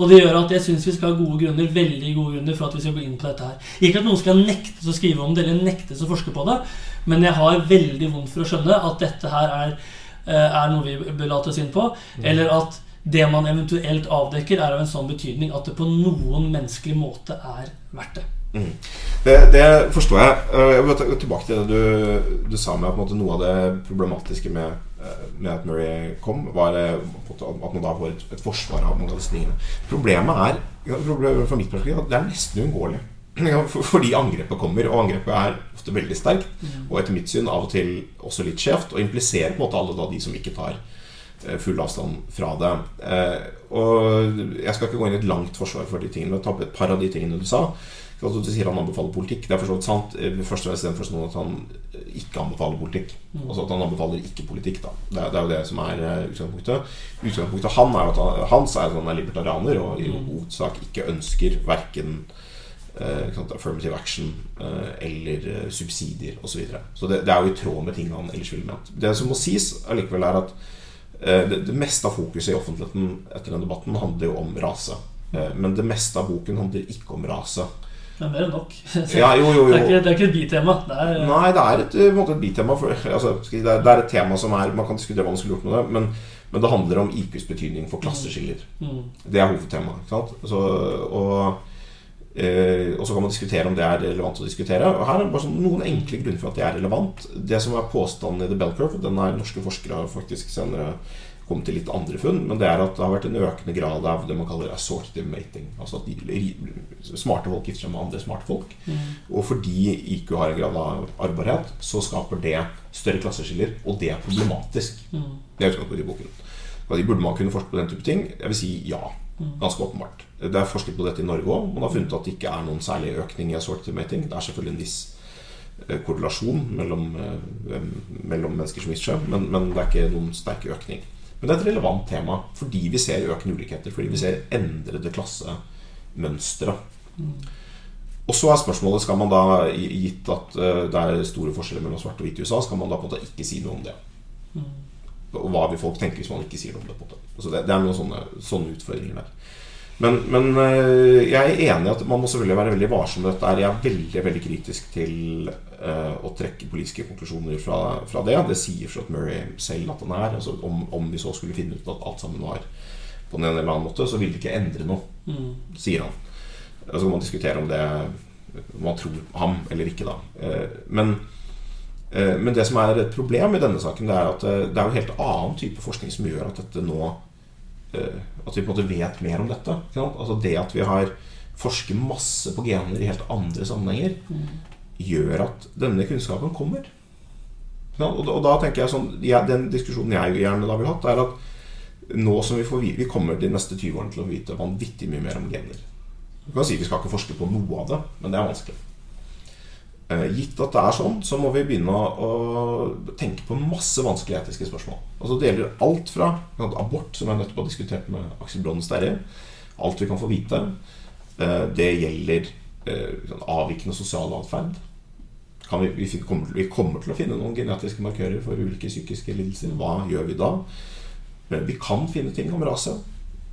[0.00, 2.68] Og det gjør at jeg syns vi skal ha gode grunner veldig gode grunner for
[2.68, 3.74] at vi skal gå inn på dette her.
[3.84, 6.56] Ikke at noen skal nektes å skrive om det eller nektes å forske på det,
[7.12, 9.74] men jeg har veldig vondt for å skjønne at dette her er,
[10.26, 11.88] er noe vi bør lates inn på.
[12.22, 16.52] Eller at det man eventuelt avdekker, er av en sånn betydning at det på noen
[16.52, 18.28] menneskelig måte er verdt det.
[18.52, 18.72] Mm.
[19.24, 19.66] Det, det,
[19.96, 20.38] forstår jeg.
[20.52, 23.54] Eh, jeg vil tilbake til det du, du sa med at noe av det
[23.88, 28.42] problematiske med Eh, med at Murray kom, var eh, at man da får et, et
[28.42, 29.56] forsvar av mange av disse tingene.
[29.90, 30.60] Problemet er
[31.48, 33.00] fra mitt perspektiv, at det er nesten uunngåelig.
[33.92, 36.50] Fordi angrepet kommer, og angrepet er ofte veldig sterkt.
[36.60, 36.90] Mm.
[36.90, 39.80] Og etter mitt syn av og til også litt skjevt, og impliserer på en måte
[39.80, 40.76] alle da de som ikke tar
[41.46, 42.74] eh, full avstand fra det.
[43.72, 46.52] Og jeg skal ikke gå inn i et langt forsvar for de tingene, men ta
[46.52, 47.70] opp et par av de tingene du sa.
[48.22, 49.48] Du sier han anbefaler politikk.
[49.48, 50.12] Det er for så vidt sant.
[50.46, 51.56] Først og fremst den forstand at han
[52.20, 53.16] ikke anbefaler politikk.
[53.32, 53.48] Mm.
[53.48, 54.78] Altså at han anbefaler ikke politikk.
[54.84, 56.94] da Det er, det er jo det som er utgangspunktet.
[57.22, 60.28] Utgangspunktet han er at han, hans er at han er libertarianer og i mm.
[60.28, 62.20] hovedsak ikke ønsker verken
[63.00, 66.52] affirmative action uh, eller subsidier osv.
[66.52, 66.82] Så, videre.
[66.94, 68.92] så det, det, er jo i tråd med ting han ellers ville ment.
[68.94, 70.54] Det som må sies allikevel, er at
[71.22, 74.96] det, det, meste av fokuset i offentligheten etter den debatten handler jo om rase.
[75.30, 77.68] Men det meste av boken handler ikke om rase.
[78.22, 78.74] Det er mer enn nok.
[79.22, 79.72] Ja, jo, jo, jo.
[79.72, 80.76] Det, er ikke, det er ikke et bitema.
[80.86, 82.76] Det Nei, det er et, et bitema.
[82.78, 85.40] For, altså, det, er, det, er, et tema som er Man kan diskutere hva man
[85.40, 86.08] skulle gjort med det, men,
[86.52, 88.62] men det handler om IQs betydning for klasseskiller.
[88.82, 89.02] Mm.
[89.24, 90.12] Det er hovedtemaet.
[90.46, 90.60] Så,
[91.08, 91.71] og,
[92.34, 94.88] eh, og så kan man diskutere om det er relevant å diskutere.
[94.92, 97.26] Og her er bare sånn, noen enkle grunner for at det er relevant.
[97.34, 100.94] Det som er påstanden i The Bell Curve, den er norske forskere har faktisk senere
[101.48, 104.06] kommet til litt andre funn, men det er at det har vært en økende grad
[104.08, 105.66] av det man kaller assortive mating.
[105.82, 106.52] Altså at de,
[107.18, 108.76] smarte folk gifter seg med andre smarte folk.
[108.86, 109.00] Mm.
[109.34, 112.56] Og fordi IQ har en grad av arvbarhet, så skaper det
[112.94, 115.02] større klasseskiller, og det er problematisk.
[115.12, 115.28] Mm.
[115.58, 116.38] Det er utgangspunktet i boken.
[116.92, 118.26] Og burde man kunne forske på den type ting?
[118.38, 119.00] Jeg vil si ja.
[119.38, 119.58] Mm.
[119.60, 120.26] Ganske åpenbart.
[120.40, 121.72] Det er forsket på dette i Norge òg.
[121.72, 124.28] Man har funnet at det ikke er noen særlig økning i mating.
[124.28, 124.96] Det er selvfølgelig en viss
[125.88, 127.88] eh, korrelasjon mellom, eh,
[128.24, 131.02] mellom mennesker som gifter seg, men, men, det er ikke noen sterk økning.
[131.40, 133.90] Men det er et relevant tema fordi vi ser økende ulikheter.
[133.90, 136.76] Fordi vi ser endrede klassemønstre.
[137.16, 137.34] Mm.
[138.28, 141.98] Og så er spørsmålet skal man da, gitt at eh, det er store forskjeller mellom
[141.98, 143.86] svart og hvit i USA, skal man da på en måte ikke si noe om
[143.86, 143.96] det?
[145.32, 146.98] Og hva vil folk tenke hvis man ikke sier noe om det?
[147.00, 149.30] måte altså det, det, er noen sånne, sånne utfordringer der.
[150.02, 153.32] Men, men, eh, jeg er enig i at man må selvfølgelig være veldig varsom med
[153.32, 153.52] dette.
[153.60, 157.78] Jeg er veldig veldig kritisk til uh, å trekke politiske konklusjoner fra,
[158.10, 158.34] fra det.
[158.48, 160.38] Det sier Flott Murray selv at han er.
[160.40, 162.64] Altså, om, om, vi så skulle finne ut at alt sammen var
[163.30, 165.78] på den ene eller annen måte, så vil det ikke endre noe, mm.
[165.78, 166.18] sier han.
[166.88, 167.82] Så kan man diskutere om det
[168.52, 170.18] om man tror ham eller ikke, da.
[170.42, 171.14] Uh, men,
[172.12, 174.96] men det som er et problem i denne saken, det er at det er en
[174.98, 177.12] helt annen type forskning som gjør at dette nå
[177.92, 179.76] Eh, at vi på en måte vet mer om dette.
[180.00, 181.12] Altså Det at vi har
[181.56, 184.46] forsket masse på gener i helt andre sammenhenger, mm.
[184.98, 186.88] gjør at denne kunnskapen kommer.
[188.00, 191.20] Og, og da tenker jeg sånn ja, Den diskusjonen jeg gjerne da vil hatt, er
[191.20, 195.10] at nå som vi, får, vi kommer de neste 20 årene til å vite vanvittig
[195.12, 195.84] mye mer om gener.
[196.46, 198.80] Du kan si Vi skal ikke forske på noe av det, men det er vanskelig.
[200.12, 202.30] Eh, gitt at det er sånn, så må vi begynne å,
[203.18, 204.98] tenke på masse vanskelige etiske spørsmål.
[205.20, 209.14] Altså Det gjelder alt fra abort, som jeg nettopp har diskutert med Aksel Bronn Sterre.
[209.82, 210.58] Alt vi kan få vite.
[211.38, 212.50] Eh, det gjelder
[212.90, 214.74] eh, avvikende sosial atferd.
[215.72, 219.72] Vi, vi, kommer, til å finne noen genetiske markører for ulike psykiske lidelser.
[219.78, 220.50] Hva gjør vi da?
[221.52, 222.92] Vi kan finne ting om rase.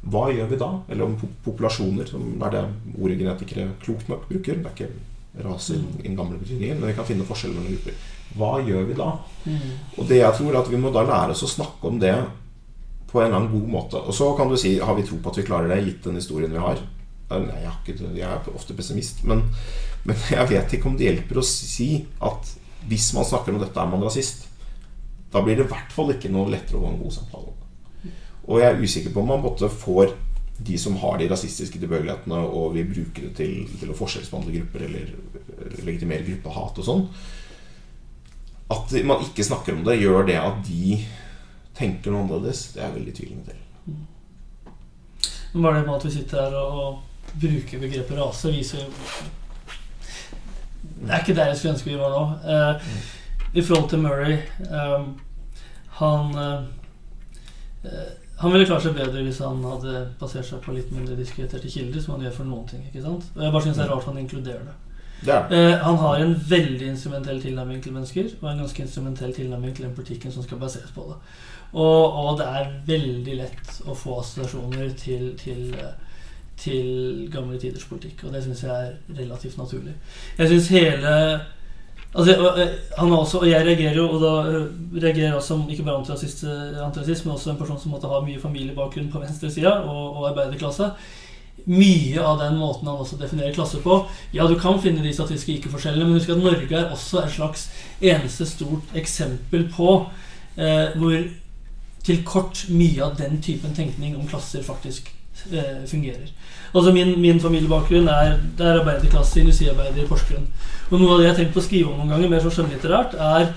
[0.10, 0.68] Hva gjør vi da?
[0.91, 2.66] Eller om populasjoner, som er det
[2.97, 4.60] ordet genetikere klokt nok bruker.
[4.60, 4.91] Det er ikke
[5.46, 7.98] raser i den gamle betydningen, men vi kan finne forskjell mellom grupper.
[8.38, 9.10] Hva gjør vi da?
[9.46, 9.72] Mm.
[9.98, 12.14] Og det jeg tror at Vi må da lære oss å snakke om det
[13.10, 14.02] på en eller annen god måte.
[14.06, 16.20] Og så kan du si har vi tro på at vi klarer det, gitt den
[16.20, 16.82] historien vi har.
[17.30, 19.44] Nei, jeg, ikke, jeg er ofte pessimist, men,
[20.06, 21.92] men, jeg vet ikke om det hjelper å si
[22.26, 22.54] at
[22.90, 24.48] hvis man snakker om dette, er man rasist.
[25.30, 27.56] Da blir det i hvert fall ikke noe lettere å få en god samtale.
[28.50, 30.16] Og jeg er usikker på om man måtte får
[30.68, 34.86] de som har de rasistiske tilbøyelighetene og vil bruke det til, til å forskjellsbehandle grupper
[34.88, 35.14] eller
[35.86, 37.05] legitimere gruppehat og sånn
[38.76, 40.99] At man ikke snakker om det, gjør det at de
[41.80, 42.74] tenker noe annerledes.
[42.76, 43.62] Det er veldig tvilende til.
[45.53, 46.99] Men bare det med at vi sitter her og
[47.39, 48.86] bruker begrepet rase, viser
[50.99, 52.24] Det er ikke der jeg skulle ønske vi var nå.
[52.53, 52.91] Eh,
[53.57, 54.38] I forhold til Murray
[54.68, 55.07] eh,
[56.01, 58.10] Han eh,
[58.40, 62.00] Han ville klart seg bedre hvis han hadde basert seg på litt mindre diskreterte kilder,
[62.04, 62.86] som han gjør for noen ting.
[62.88, 63.26] ikke sant?
[63.36, 64.78] Og Jeg bare synes det er rart han inkluderer det.
[65.28, 65.52] Er.
[65.52, 69.86] Eh, han har en veldig instrumentell tilnærming til mennesker, og en ganske instrumentell tilnærming til
[69.86, 71.18] den politikken som skal baseres på det.
[71.74, 76.24] Og, og det er veldig lett å få assosiasjoner til, til, eh,
[76.58, 79.98] til gamle tiders politikk, og det syns jeg er relativt naturlig.
[80.38, 81.14] Jeg syns hele
[82.16, 85.68] Altså, eh, han også, og jeg reagerer jo, og da eh, reagerer jeg også som
[85.70, 89.22] ikke bare antirasist, eh, antirasist, men også en person som måtte ha mye familiebakgrunn på
[89.22, 90.89] venstresida og, og arbeiderklasse.
[91.70, 93.99] Mye av den måten han også definerer klasse på
[94.34, 97.68] Ja, du kan finne de statistiske ikke-forskjellene, men husk at Norge er også et slags
[98.01, 99.99] eneste stort eksempel på
[100.57, 101.20] eh, hvor
[102.03, 105.12] til kort mye av den typen tenkning om klasser faktisk
[105.90, 106.32] fungerer.
[106.74, 110.50] Altså min, min familiebakgrunn er, det er arbeiderklasse, industriarbeider i Porsgrunn.
[110.90, 112.52] Og noe av det jeg har tenkt på å skrive om noen ganger, mer så
[112.54, 113.48] skjønnlitterært, er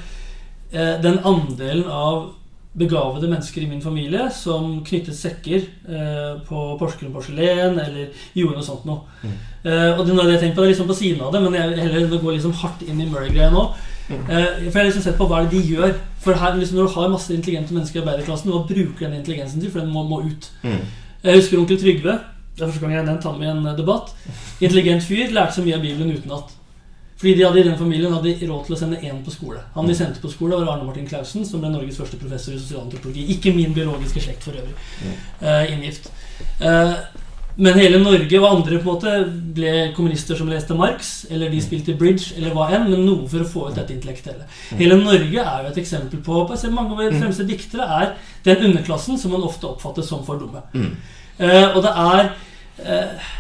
[0.73, 2.31] eh, den andelen av
[2.73, 8.65] begavede mennesker i min familie som knyttet sekker eh, på Porsgrunn porselen eller gjorde noe
[8.65, 9.03] sånt noe.
[9.21, 9.35] Mm.
[9.35, 11.35] Eh, og det, er noe jeg har tenkt på, det er liksom på siden av
[11.35, 13.67] det, men jeg heller går liksom hardt inn i Murray-greia nå.
[14.09, 14.25] Mm.
[14.25, 15.95] Eh, for jeg har liksom sett på hva er det de gjør.
[16.23, 19.61] For her, liksom, Når du har masse intelligente mennesker i arbeiderklassen, hva bruker den intelligensen
[19.61, 19.73] til?
[19.75, 20.49] For den må, må ut.
[20.65, 20.81] Mm.
[21.23, 22.19] Jeg husker onkel Trygve.
[22.53, 24.11] Det er første gang jeg har nevnt ham i en eh, debatt.
[24.61, 25.31] Intelligent fyr.
[25.31, 26.51] Lærte så mye av Bibelen utenat.
[27.23, 29.61] Fordi de hadde i den familien hadde råd til å sende én på skole.
[29.77, 32.59] Han de sendte på skole, var Arne Martin Clausen, som ble Norges første professor i
[32.59, 33.29] sosialantropologi.
[33.37, 34.75] Ikke min biologiske slekt for øvrig.
[35.39, 36.11] Uh, inngift.
[36.59, 36.97] Eh,
[37.57, 39.15] men hele Norge og andre på en måte
[39.57, 43.45] ble kommunister som leste Marx, eller de spilte bridge, eller hva enn, men noe for
[43.45, 44.47] å få ut dette intellektuelle.
[44.79, 46.41] Hele Norge er jo et eksempel på,
[46.73, 48.15] Mange av våre fremste diktere er
[48.47, 50.65] den underklassen som man ofte oppfatter som for dumme.
[50.73, 50.97] Mm.
[51.41, 52.25] Uh, og det er
[52.87, 53.31] eh,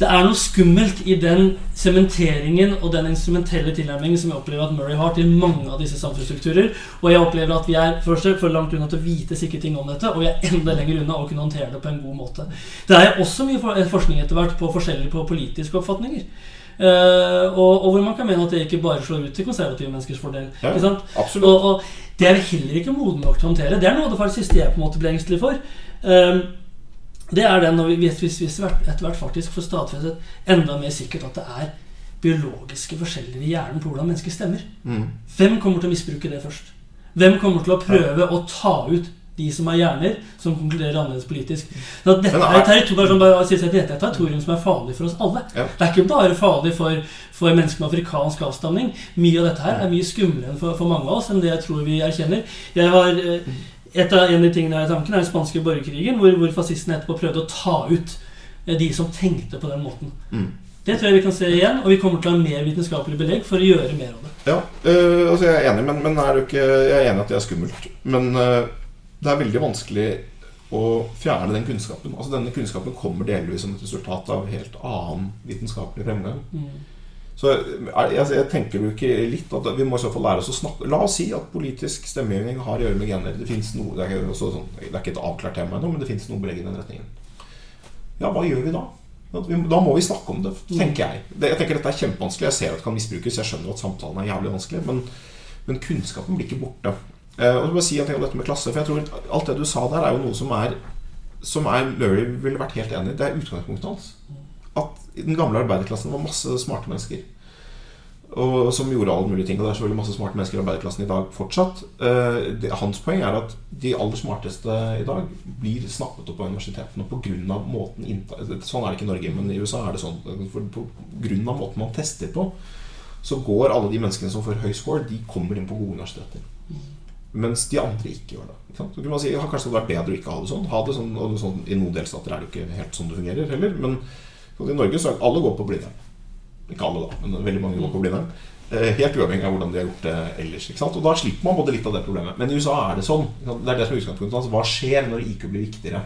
[0.00, 4.74] Det er noe skummelt i den sementeringen og den instrumentelle tilnærmingen som jeg opplever at
[4.74, 6.72] Murray har til mange av disse samfunnsstrukturer.
[7.02, 9.78] Og jeg opplever at vi er først for langt unna til å vite sikre ting
[9.78, 12.18] om dette, og vi er enda lenger unna å kunne håndtere det på en god
[12.18, 12.48] måte.
[12.88, 16.26] Det er også mye forskning etter hvert på forskjellige på politiske oppfatninger.
[16.74, 19.92] Uh, og, og hvor man kan mene at det ikke bare slår ut til konservative
[19.92, 20.48] menneskers fordel.
[20.58, 20.74] Ja.
[20.74, 21.84] Og, og
[22.18, 23.78] det er vi heller ikke moden nok til å håndtere.
[23.78, 25.62] Det er noe av det siste jeg på en måte ble engstelig for.
[26.02, 26.42] Ehm,
[27.36, 30.78] det er den når vi hvis, hvis, hvis vi etter hvert faktisk får stadfestet enda
[30.80, 31.72] mer sikkert at det er
[32.24, 34.62] biologiske forskjeller i hjernen på hvordan mennesker stemmer.
[34.84, 35.10] Mm.
[35.36, 36.72] Hvem kommer til å misbruke det først?
[37.14, 41.26] Hvem kommer til å prøve å ta ut de som har hjerner som konkluderer annerledes
[41.28, 41.70] politisk?
[42.04, 45.44] Så dette, er, et territorium, som er territorium som farlig for oss alle.
[45.54, 45.66] Ja.
[45.68, 46.96] Det er ikke bare farlig for,
[47.34, 48.90] for mennesker med afrikansk avstamning.
[49.18, 51.64] Mye av dette her er mye skumlere for, for mange av oss enn det jeg
[51.66, 52.58] tror vi erkjenner.
[52.78, 53.54] Jeg har, eh,
[53.94, 56.34] et av, en av de tingene jeg har i tanken, er den spanske borgerkrigen, hvor,
[56.40, 58.14] hvor fascistene etterpå prøvde å ta ut
[58.66, 60.12] eh, de som tenkte på den måten.
[60.32, 60.50] Mm.
[60.84, 63.16] Det tror jeg vi kan se igjen, og vi kommer til å ha mer vitenskapelig
[63.20, 64.32] belegg for å gjøre mer av det.
[64.50, 64.56] Ja,
[64.90, 67.44] øh, altså jeg er enig, men, men er ikke, jeg er enig at det er
[67.46, 67.86] skummelt.
[68.02, 68.66] Men øh,
[69.24, 70.08] det er veldig vanskelig
[70.74, 70.82] å
[71.20, 72.16] fjerne den kunnskapen.
[72.18, 76.42] Altså Denne kunnskapen kommer delvis som et resultat av helt annen vitenskapelig fremgang.
[76.52, 76.82] Mm.
[77.34, 80.52] Så jeg, jeg tenker jo ikke litt at vi må i så fall lære oss
[80.52, 83.34] å snakke La oss si at politisk stemmegivning har å gjøre med gener.
[83.34, 86.28] Det, noe, det, er sånn, det er ikke et avklart tema ennå, men det fins
[86.30, 87.08] noe belegg i den retningen.
[88.20, 88.84] Ja, hva gjør vi da?
[89.34, 91.22] Da må vi snakke om det, tenker jeg.
[91.42, 92.46] Jeg tenker Dette er kjempevanskelig.
[92.46, 93.38] Jeg ser at det kan misbrukes.
[93.40, 94.82] Jeg skjønner at samtalen er jævlig vanskelig.
[94.86, 95.00] Men,
[95.66, 96.92] men kunnskapen blir ikke borte.
[97.34, 98.70] Eh, og så må jeg si en ting om dette med klasse.
[98.70, 100.78] For jeg tror alt det du sa der, er jo noe som er
[101.44, 103.16] Som er Lurie ville vært helt enig i.
[103.18, 104.12] Det er utgangspunktet hans.
[104.80, 107.22] At i den gamle arbeiderklassen var masse smarte mennesker.
[108.34, 109.58] Og som gjorde alle mulige ting.
[109.60, 111.82] Og det er selvfølgelig masse smarte mennesker i arbeiderklassen i dag fortsatt.
[112.02, 115.28] Eh, det, hans poeng er at de aller smarteste i dag
[115.62, 119.52] blir snappet opp av universitetene av måten innta Sånn er det ikke i Norge, men
[119.52, 120.18] i USA er det sånn.
[120.24, 120.88] På
[121.22, 122.48] grunn av måten man tester på,
[123.24, 126.42] så går alle de menneskene som får høy score, de kommer inn på gode universiteter.
[127.34, 128.58] Mens de andre ikke gjør det.
[128.72, 128.84] Ikke?
[128.84, 130.68] Så kunne man si, ja, Kanskje det hadde vært bedre å ikke ha det sånn.
[130.70, 133.18] Ha det sånn, og sånn I noen delstater er det jo ikke helt sånn det
[133.18, 133.74] fungerer heller.
[133.82, 133.96] Men
[134.62, 136.02] i Norge så er alle går på Blindern.
[136.70, 138.28] Ikke alle, da, men veldig mange går på Blindern.
[138.72, 140.68] Eh, Helt uavhengig av hvordan de har gjort det ellers.
[140.86, 142.38] Og da slipper man både litt av det problemet.
[142.40, 143.26] Men i USA er det sånn.
[143.44, 144.38] Det er det som er utgangspunktet.
[144.40, 146.04] Altså, hva skjer når IQ blir viktigere?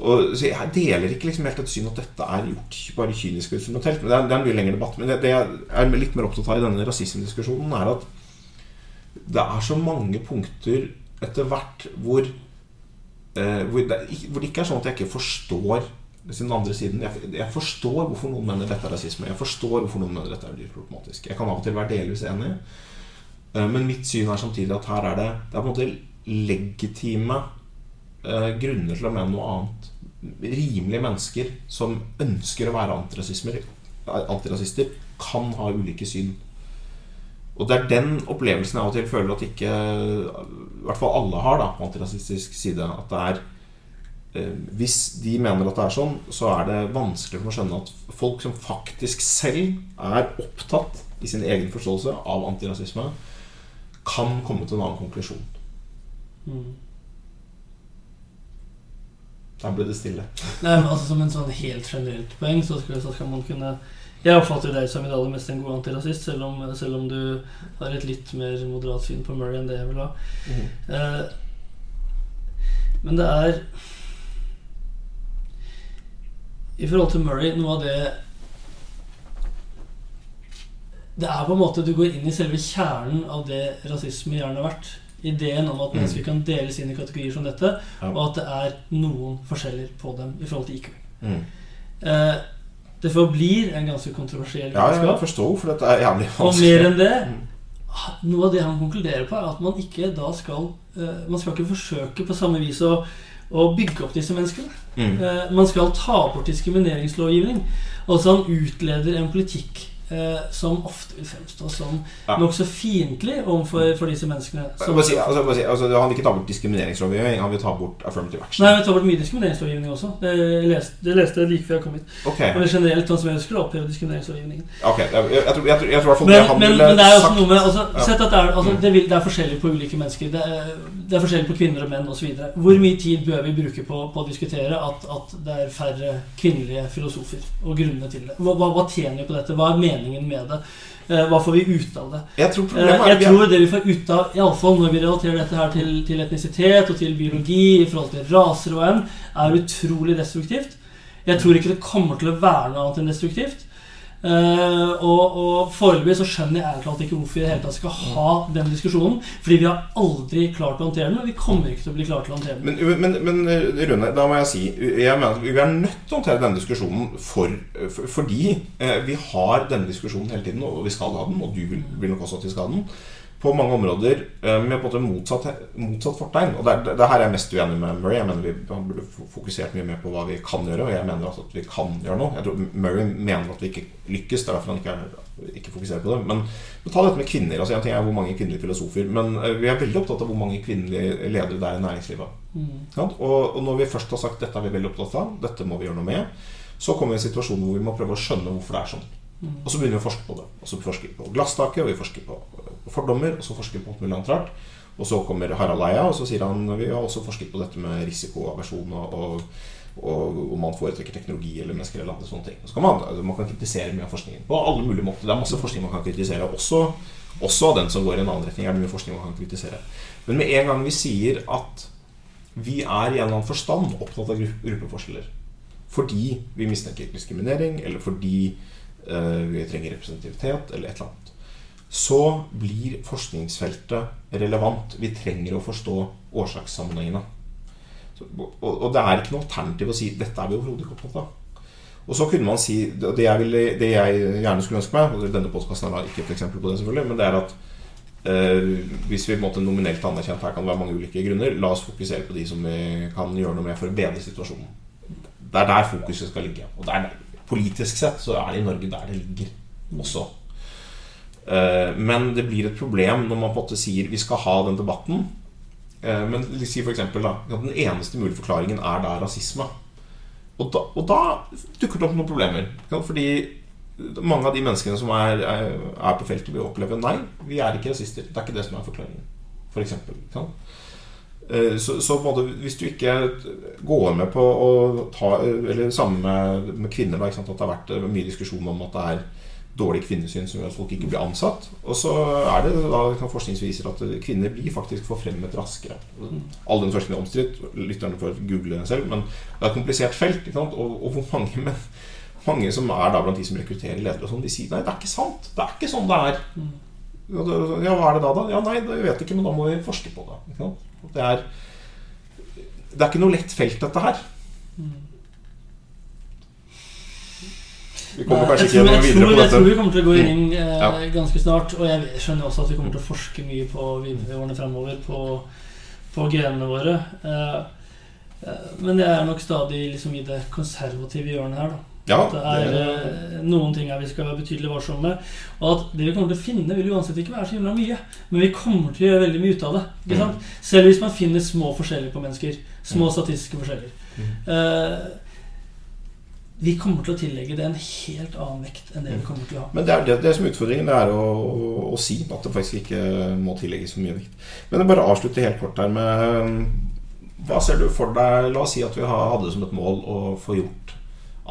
[0.00, 3.52] Og, så Jeg deler ikke liksom helt et syn at dette er gjort bare kynisk
[3.52, 4.00] og instrumentelt.
[4.00, 4.98] Men det er, det er en mye lengre debatt.
[4.98, 8.08] Men det, det jeg er litt mer opptatt av i denne rasismediskusjonen, er at
[9.12, 10.88] det er så mange punkter
[11.22, 13.98] etter hvert hvor, eh, hvor, det,
[14.32, 15.84] hvor det ikke er sånn at jeg ikke forstår
[16.30, 17.02] sin andre siden.
[17.02, 19.26] Jeg, jeg forstår hvorfor noen mener dette er rasisme.
[19.26, 21.26] Jeg forstår hvorfor noen mener dette er problematisk.
[21.26, 22.52] Jeg kan av og til være delvis enig.
[23.54, 25.88] Eh, Men mitt syn er samtidig at her er det Det er på en måte
[26.26, 27.40] legitime
[28.22, 29.90] eh, grunner til å mene noe annet.
[30.22, 33.00] Rimelige mennesker som ønsker å være
[34.30, 34.92] antirasister,
[35.22, 36.32] kan ha ulike syn.
[37.58, 41.18] Og det er den opplevelsen jeg av og til føler at ikke I hvert fall
[41.18, 42.86] alle har da på antirasistisk side.
[42.86, 43.42] At det er
[44.32, 47.90] Hvis de mener at det er sånn, så er det vanskelig for å skjønne at
[48.16, 53.10] folk som faktisk selv er opptatt i sin egen forståelse av antirasisme,
[54.08, 55.42] kan komme til en annen konklusjon.
[56.46, 56.72] Mm.
[59.62, 60.24] Der ble det stille.
[60.64, 63.76] Nei, men altså Som en sånn helt generelt poeng så skal, så skal man kunne
[64.24, 67.06] Jeg oppfatter deg som i det aller meste en god antirasist, selv om, selv om
[67.10, 67.20] du
[67.78, 70.08] har et litt mer moderat syn på Murray enn det jeg vil ha.
[70.98, 71.22] Eh,
[73.02, 73.56] men det er
[76.78, 77.96] I forhold til Murray Noe av det
[81.20, 84.60] Det er på en måte Du går inn i selve kjernen av det rasisme gjerne
[84.62, 84.88] har vært.
[85.22, 87.68] Ideen om at mennesker kan deles inn i kategorier som dette,
[88.00, 88.08] Ja.
[88.10, 90.88] og at det er noen forskjeller på dem i forhold til IQ.
[91.20, 91.44] Mm.
[92.02, 92.34] Eh,
[93.02, 96.48] det forblir en ganske kontroversiell Ja, jeg forstår hvorfor dette er jævlig vanskelig.
[96.48, 97.40] Og mer enn det Mm.
[98.32, 101.52] Noe av det han konkluderer på, er at man ikke da skal eh, Man skal
[101.52, 103.04] ikke forsøke på samme vis å,
[103.52, 104.68] å bygge opp disse menneskene.
[104.96, 105.16] Mm.
[105.22, 107.62] Eh, man skal ta bort diskrimineringslovgivning.
[108.08, 112.36] Altså han utleder en politikk eh, som ofte vil fremstå som Ja.
[112.38, 114.64] nokså fiendtlig overfor for disse menneskene.
[114.84, 118.02] Som, si, altså, si, altså, han vil ikke ta bort diskrimineringslovgivning, han vil ta bort
[118.06, 118.64] affirmative action.
[118.66, 120.10] nei, vi tar bort mye diskrimineringslovgivning også.
[120.20, 120.32] Det,
[120.68, 122.04] leste, det leste jeg like før jeg kom hit.
[122.26, 122.52] Okay.
[122.58, 124.64] Men generelt han som jeg skulle oppheve diskrimineringslovgivningen.
[124.84, 126.58] ok, jeg, jeg, jeg, tror, jeg, tror, jeg tror i hvert fall Men, det han
[126.60, 128.04] men, ville men det er også sagt noe med altså, Ja.
[128.08, 128.80] Sett at det er, altså, Mm.
[128.82, 130.26] det, vil, det er forskjellig på ulike mennesker.
[130.32, 130.64] Det er,
[131.10, 132.28] det er forskjellig på kvinner og menn osv.
[132.56, 136.12] Hvor mye tid bør vi bruke på, på å diskutere at, at det er færre
[136.40, 137.42] kvinnelige filosofer?
[137.64, 138.36] Og grunnene til det.
[138.38, 139.54] Hva, hva, tjener vi på dette?
[139.58, 140.58] Hva er meningen med det?
[141.10, 142.20] Eh, Hva får vi ut av det?
[142.38, 145.00] Jeg tror Eh, er Jeg er- tror det vi får ut av, iallfall når vi
[145.00, 149.02] relaterer dette her til, til etnisitet og til biologi i forhold til raser og enn,
[149.36, 150.76] er utrolig destruktivt.
[151.26, 153.64] Jeg tror ikke det kommer til å være noe annet enn destruktivt.
[154.22, 157.94] Eh, og, og foreløpig så skjønner jeg ikke hvorfor vi i det hele tatt skal
[157.96, 159.16] ha den diskusjonen.
[159.42, 162.06] Fordi vi har aldri klart å håndtere den, og vi kommer ikke til å bli
[162.06, 162.78] klare til å håndtere den.
[162.78, 164.62] Men, men, men eh, Rune, da må jeg si
[165.02, 167.56] Jeg mener Vi er nødt til å håndtere denne diskusjonen for,
[167.88, 171.56] for, fordi eh, vi har denne diskusjonen hele tiden, og vi skal ha den, og
[171.56, 172.86] du vil, vil nok også at vi skal ha den,
[173.42, 176.52] på mange områder eh, med på en måte motsatt, motsatt fortegn.
[176.60, 178.16] Og det, er- det her er jeg mest uenig med Murray.
[178.20, 179.02] Jeg mener vi burde
[179.34, 181.96] fokusert mye mer på hva vi kan gjøre, og jeg mener altså at vi kan
[182.04, 182.30] gjøre noe.
[182.38, 183.84] Jeg tror Murray mener at vi ikke
[184.14, 186.20] lykkes, det er derfor han ikke, er, ikke fokuserer på det.
[186.30, 186.44] Men,
[186.84, 187.58] men ta dette med kvinner.
[187.64, 190.30] altså En ting er hvor mange kvinnelige filosofer, men eh, vi er veldig opptatt av
[190.30, 192.38] hvor mange kvinnelige ledere det er i næringslivet.
[192.54, 192.68] Mm.
[192.98, 195.66] Ja, Og, og når vi først har sagt dette er vi veldig opptatt av, dette
[195.66, 196.46] må vi gjøre noe med,
[196.82, 198.90] så kommer vi i en situasjon hvor vi må prøve å skjønne hvorfor det er
[198.94, 199.04] sånn.
[199.42, 199.54] Mm.
[199.64, 200.44] Og så begynner vi å forske på det.
[200.62, 202.36] Og så forsker vi på glasstaket, og vi forsker på
[202.90, 204.50] fordommer, og så forsker på alt mulig annet rart.
[204.98, 207.80] Og så kommer Harald Eia, og så sier han vi har også forsket på dette
[207.80, 209.62] med risikoaversjon og, og,
[210.02, 212.58] og om man foretrekker teknologi eller mennesker eller andre sånne ting.
[212.66, 215.24] Så kan man, altså, man kan kritisere mye av forskningen på alle mulige måter.
[215.24, 216.82] Det er masse forskning man kan kritisere, også,
[217.40, 218.68] også den som går i en annen retning.
[218.68, 219.80] er det mye forskning man kan kritisere.
[220.26, 221.86] Men med en gang vi sier at
[222.52, 225.30] vi er i en eller annen forstand opptatt av gruppeforskjeller
[225.92, 228.54] fordi vi mistenker diskriminering, eller fordi
[229.10, 231.31] uh, vi trenger representativitet, eller et eller annet,
[231.92, 234.96] så blir forskningsfeltet relevant.
[234.96, 235.96] Vi trenger å forstå
[236.40, 237.20] årsakssammenhengene.
[238.62, 241.58] Og, det er ikke noe alternativ å si dette er vi overhodet ikke opptatt av.
[242.02, 245.36] Og så kunne man si Det jeg, ville, det jeg gjerne skulle ønske meg, og
[245.36, 247.54] denne podkasten er da ikke et eksempel på det, selvfølgelig, men det er at
[248.32, 248.72] eh,
[249.10, 251.74] hvis vi på en måte nominelt anerkjent her kan det være mange ulike grunner, la
[251.76, 254.70] oss fokusere på de som vi kan gjøre noe med for å bedre situasjonen.
[255.52, 256.66] Det er der fokuset skal ligge.
[256.78, 257.10] Og det er,
[257.52, 259.52] politisk sett så er det i Norge der det ligger
[260.00, 260.24] også.
[261.46, 264.56] Eh, Men det blir et problem når man på en måte sier vi skal ha
[264.68, 265.24] den debatten.
[266.02, 269.66] Eh, Men si for eksempel da, den eneste mulige forklaringen er da rasisme.
[270.58, 271.20] Og da, og da
[271.80, 272.68] dukker det opp noen problemer.
[272.90, 273.26] Fordi
[274.22, 277.16] mange av de menneskene som er, er, på feltet, vil oppleve nei,
[277.48, 278.26] vi er ikke rasister.
[278.28, 279.28] Det er ikke det som er forklaringen.
[279.72, 280.14] For eksempel?
[281.50, 283.16] Eh, Så, så måte, hvis du ikke
[283.82, 284.70] går med på å
[285.10, 288.92] ta Eller sammen med, med kvinner, da, at det har vært mye diskusjon om at
[288.92, 289.24] det er
[289.78, 291.68] dårlig kvinnesyn som gjør at folk ikke blir ansatt.
[291.82, 292.12] Og så
[292.52, 295.96] er det da kan forskning som viser at kvinner blir faktisk forfremmet raskere.
[296.68, 297.60] All den forskningen er omstridt.
[297.78, 299.08] Lytterne får google selv.
[299.08, 300.50] Men det er et komplisert felt.
[300.52, 301.78] Og, og hvor mange, men,
[302.46, 304.92] mange som er da blant de som rekrutterer ledere, og sånn, de sier nei, det
[304.92, 305.48] er ikke sant.
[305.56, 306.42] Det er ikke sånn det er.
[306.58, 306.72] Mm.
[307.32, 308.44] Ja, hva er det da, da?
[308.52, 310.68] Ja, nei, det vet jeg ikke, men da må vi forske på det.
[311.14, 311.46] Det er,
[312.92, 314.20] det er ikke noe lett felt, dette her.
[314.76, 314.98] Mm.
[318.16, 319.42] Vi kommer kanskje ikke tror, videre på dette.
[319.42, 320.90] jeg tror vi kommer til å gå i ring eh, Ja.
[321.14, 321.74] ganske snart.
[321.78, 325.22] Og jeg skjønner også at vi kommer til å forske mye på årene fremover på,
[326.14, 326.98] på genene våre.
[327.24, 327.62] Eh,
[328.48, 331.68] eh, men jeg er nok stadig liksom i det konservative hjørnet her.
[331.72, 335.18] da Ja, Det er eh, Noen ting her vi skal være betydelig varsomme med.
[335.60, 337.96] Og at det vi kommer til å finne, vil uansett ikke være så himla mye.
[338.30, 340.18] Men vi kommer til å gjøre veldig mye ut av det.
[340.18, 340.42] Sant?
[340.60, 342.58] Selv hvis man finner små forskjeller på mennesker.
[342.82, 343.12] Små Mm.
[343.14, 343.90] statistiske forskjeller.
[344.18, 344.30] Mm.
[344.52, 344.98] Eh,
[346.62, 349.20] vi kommer til å tillegge det en helt annen vekt enn det Mm.
[349.20, 349.68] vi kommer til å ha.
[349.74, 352.42] Men det er det, det som er utfordringen, det er å, å, å si at
[352.46, 353.00] det faktisk ikke
[353.40, 354.36] må tillegges så mye vekt.
[354.70, 356.66] Men jeg bare avslutte helt kort her med
[357.42, 360.18] Hva ser du for deg La oss si at vi hadde som et mål å
[360.38, 360.92] få gjort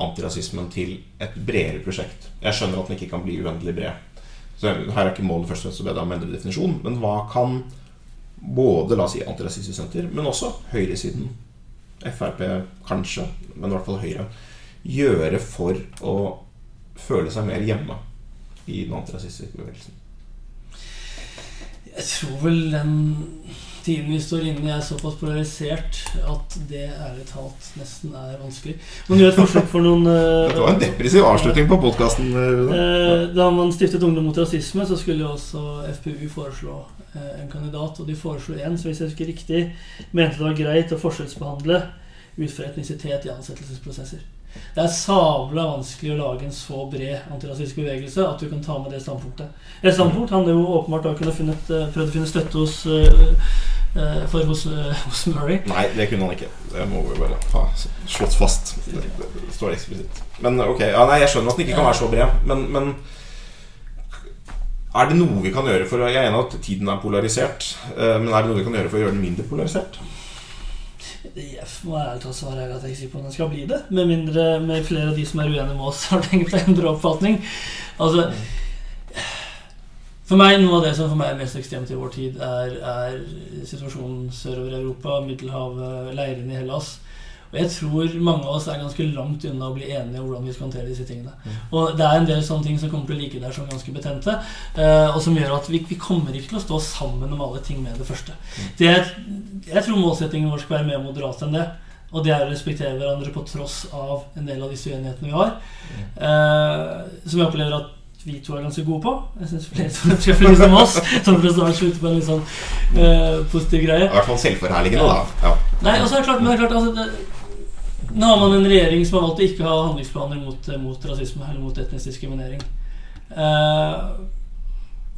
[0.02, 2.30] antirasismen til et bredere prosjekt.
[2.42, 4.24] Jeg skjønner at den ikke kan bli uendelig bred.
[4.58, 6.78] Så her er ikke målet først og fremst å be deg om å endre definisjon,
[6.86, 7.58] men hva kan
[8.42, 11.28] både la oss si Antirasistisk Senter, men også høyresiden,
[12.02, 12.40] Frp
[12.88, 14.26] kanskje, men i hvert fall Høyre,
[14.84, 16.16] gjøre for å
[17.02, 17.98] føle seg mer hjemme
[18.68, 19.98] i den antirasistiske bevegelsen?
[21.92, 22.96] Jeg tror vel den
[23.84, 25.98] tiden vi står inne i, er såpass polarisert
[26.30, 28.76] at det ærlig talt nesten er vanskelig.
[29.10, 32.30] Man gjør et forsøk for noen eh, Dette var en depressiv avslutning på podkasten.
[32.32, 35.64] Eh, Da man stiftet Ungdom mot rasisme, så skulle jo også
[35.98, 36.78] FPU foreslå
[37.16, 38.00] eh, en kandidat.
[38.00, 39.64] Og de foreslo en som hvis jeg husker riktig,
[40.12, 41.82] mente det var greit å forskjellsbehandle
[42.38, 44.22] ut fra etnisitet i ansettelsesprosesser.
[44.72, 48.78] Det er sabla vanskelig å lage en så bred antirasistisk bevegelse at du kan ta
[48.80, 49.50] med det standpunktet.
[49.82, 53.34] Et standpunkt handler jo åpenbart da kunne funnet, eh, prøvd å finne støtte hos, eh,
[54.00, 54.64] eh, for hos,
[55.08, 55.60] hos Murray.
[55.68, 56.48] Nei, det kunne han ikke.
[56.72, 57.66] Det må vi bare ha
[58.08, 58.78] slått fast.
[58.86, 60.24] Det, det står eksplisitt.
[60.40, 62.94] Men ok, ja, nei, Jeg skjønner at den ikke kan være så bred, men, men
[64.96, 68.32] er det noe vi kan gjøre for Jeg er enig at tiden er polarisert, men
[68.32, 70.00] er det noe vi kan gjøre for å gjøre den mindre polarisert?
[71.22, 73.66] Jeg må ærlig talt svare at jeg er ikke sikker på om den skal bli
[73.70, 73.84] det.
[73.90, 76.90] Med mindre med flere av de som er uenige med oss, har tenkt å endre
[76.96, 77.38] oppfatning.
[78.02, 78.32] Altså
[80.32, 82.78] For meg, Noe av det som for meg er mest ekstremt i vår tid, er,
[82.80, 83.18] er
[83.68, 86.94] situasjonen sørover i Europa, Middelhavet, leirene i Hellas.
[87.52, 90.48] Og jeg tror mange av oss er ganske langt unna å bli enige om hvordan
[90.48, 91.34] vi skal håndtere disse tingene.
[91.44, 91.60] Mm.
[91.76, 93.96] Og det er en del sånne ting som kommer til å ligge der som ganske
[93.96, 94.38] betente,
[94.80, 97.64] eh, og som gjør at vi, vi kommer ikke til å stå sammen om alle
[97.66, 98.36] ting med det første.
[98.80, 99.08] Det er,
[99.68, 101.70] jeg tror målsettingen vår skal være mer moderat enn det.
[102.12, 105.36] Og det er å respektere hverandre på tross av en del av disse uenighetene vi
[105.36, 105.54] har.
[106.20, 106.88] Eh,
[107.24, 109.14] som jeg opplever at vi to er ganske gode på.
[109.42, 110.98] Jeg syns flere to skal følge som oss.
[111.26, 114.06] Sånn for å slutte på en litt sånn uh, positiv greie.
[114.06, 115.48] I hvert fall selvforherligende, da.
[115.48, 115.54] Ja.
[115.88, 117.40] Nei, og så er det klart, men det er klart altså, det,
[118.16, 121.46] Nå har man en regjering som har valgt å ikke ha handlingsplaner mot, mot rasisme
[121.48, 122.64] eller mot etnisk diskriminering.
[123.32, 123.96] Eh,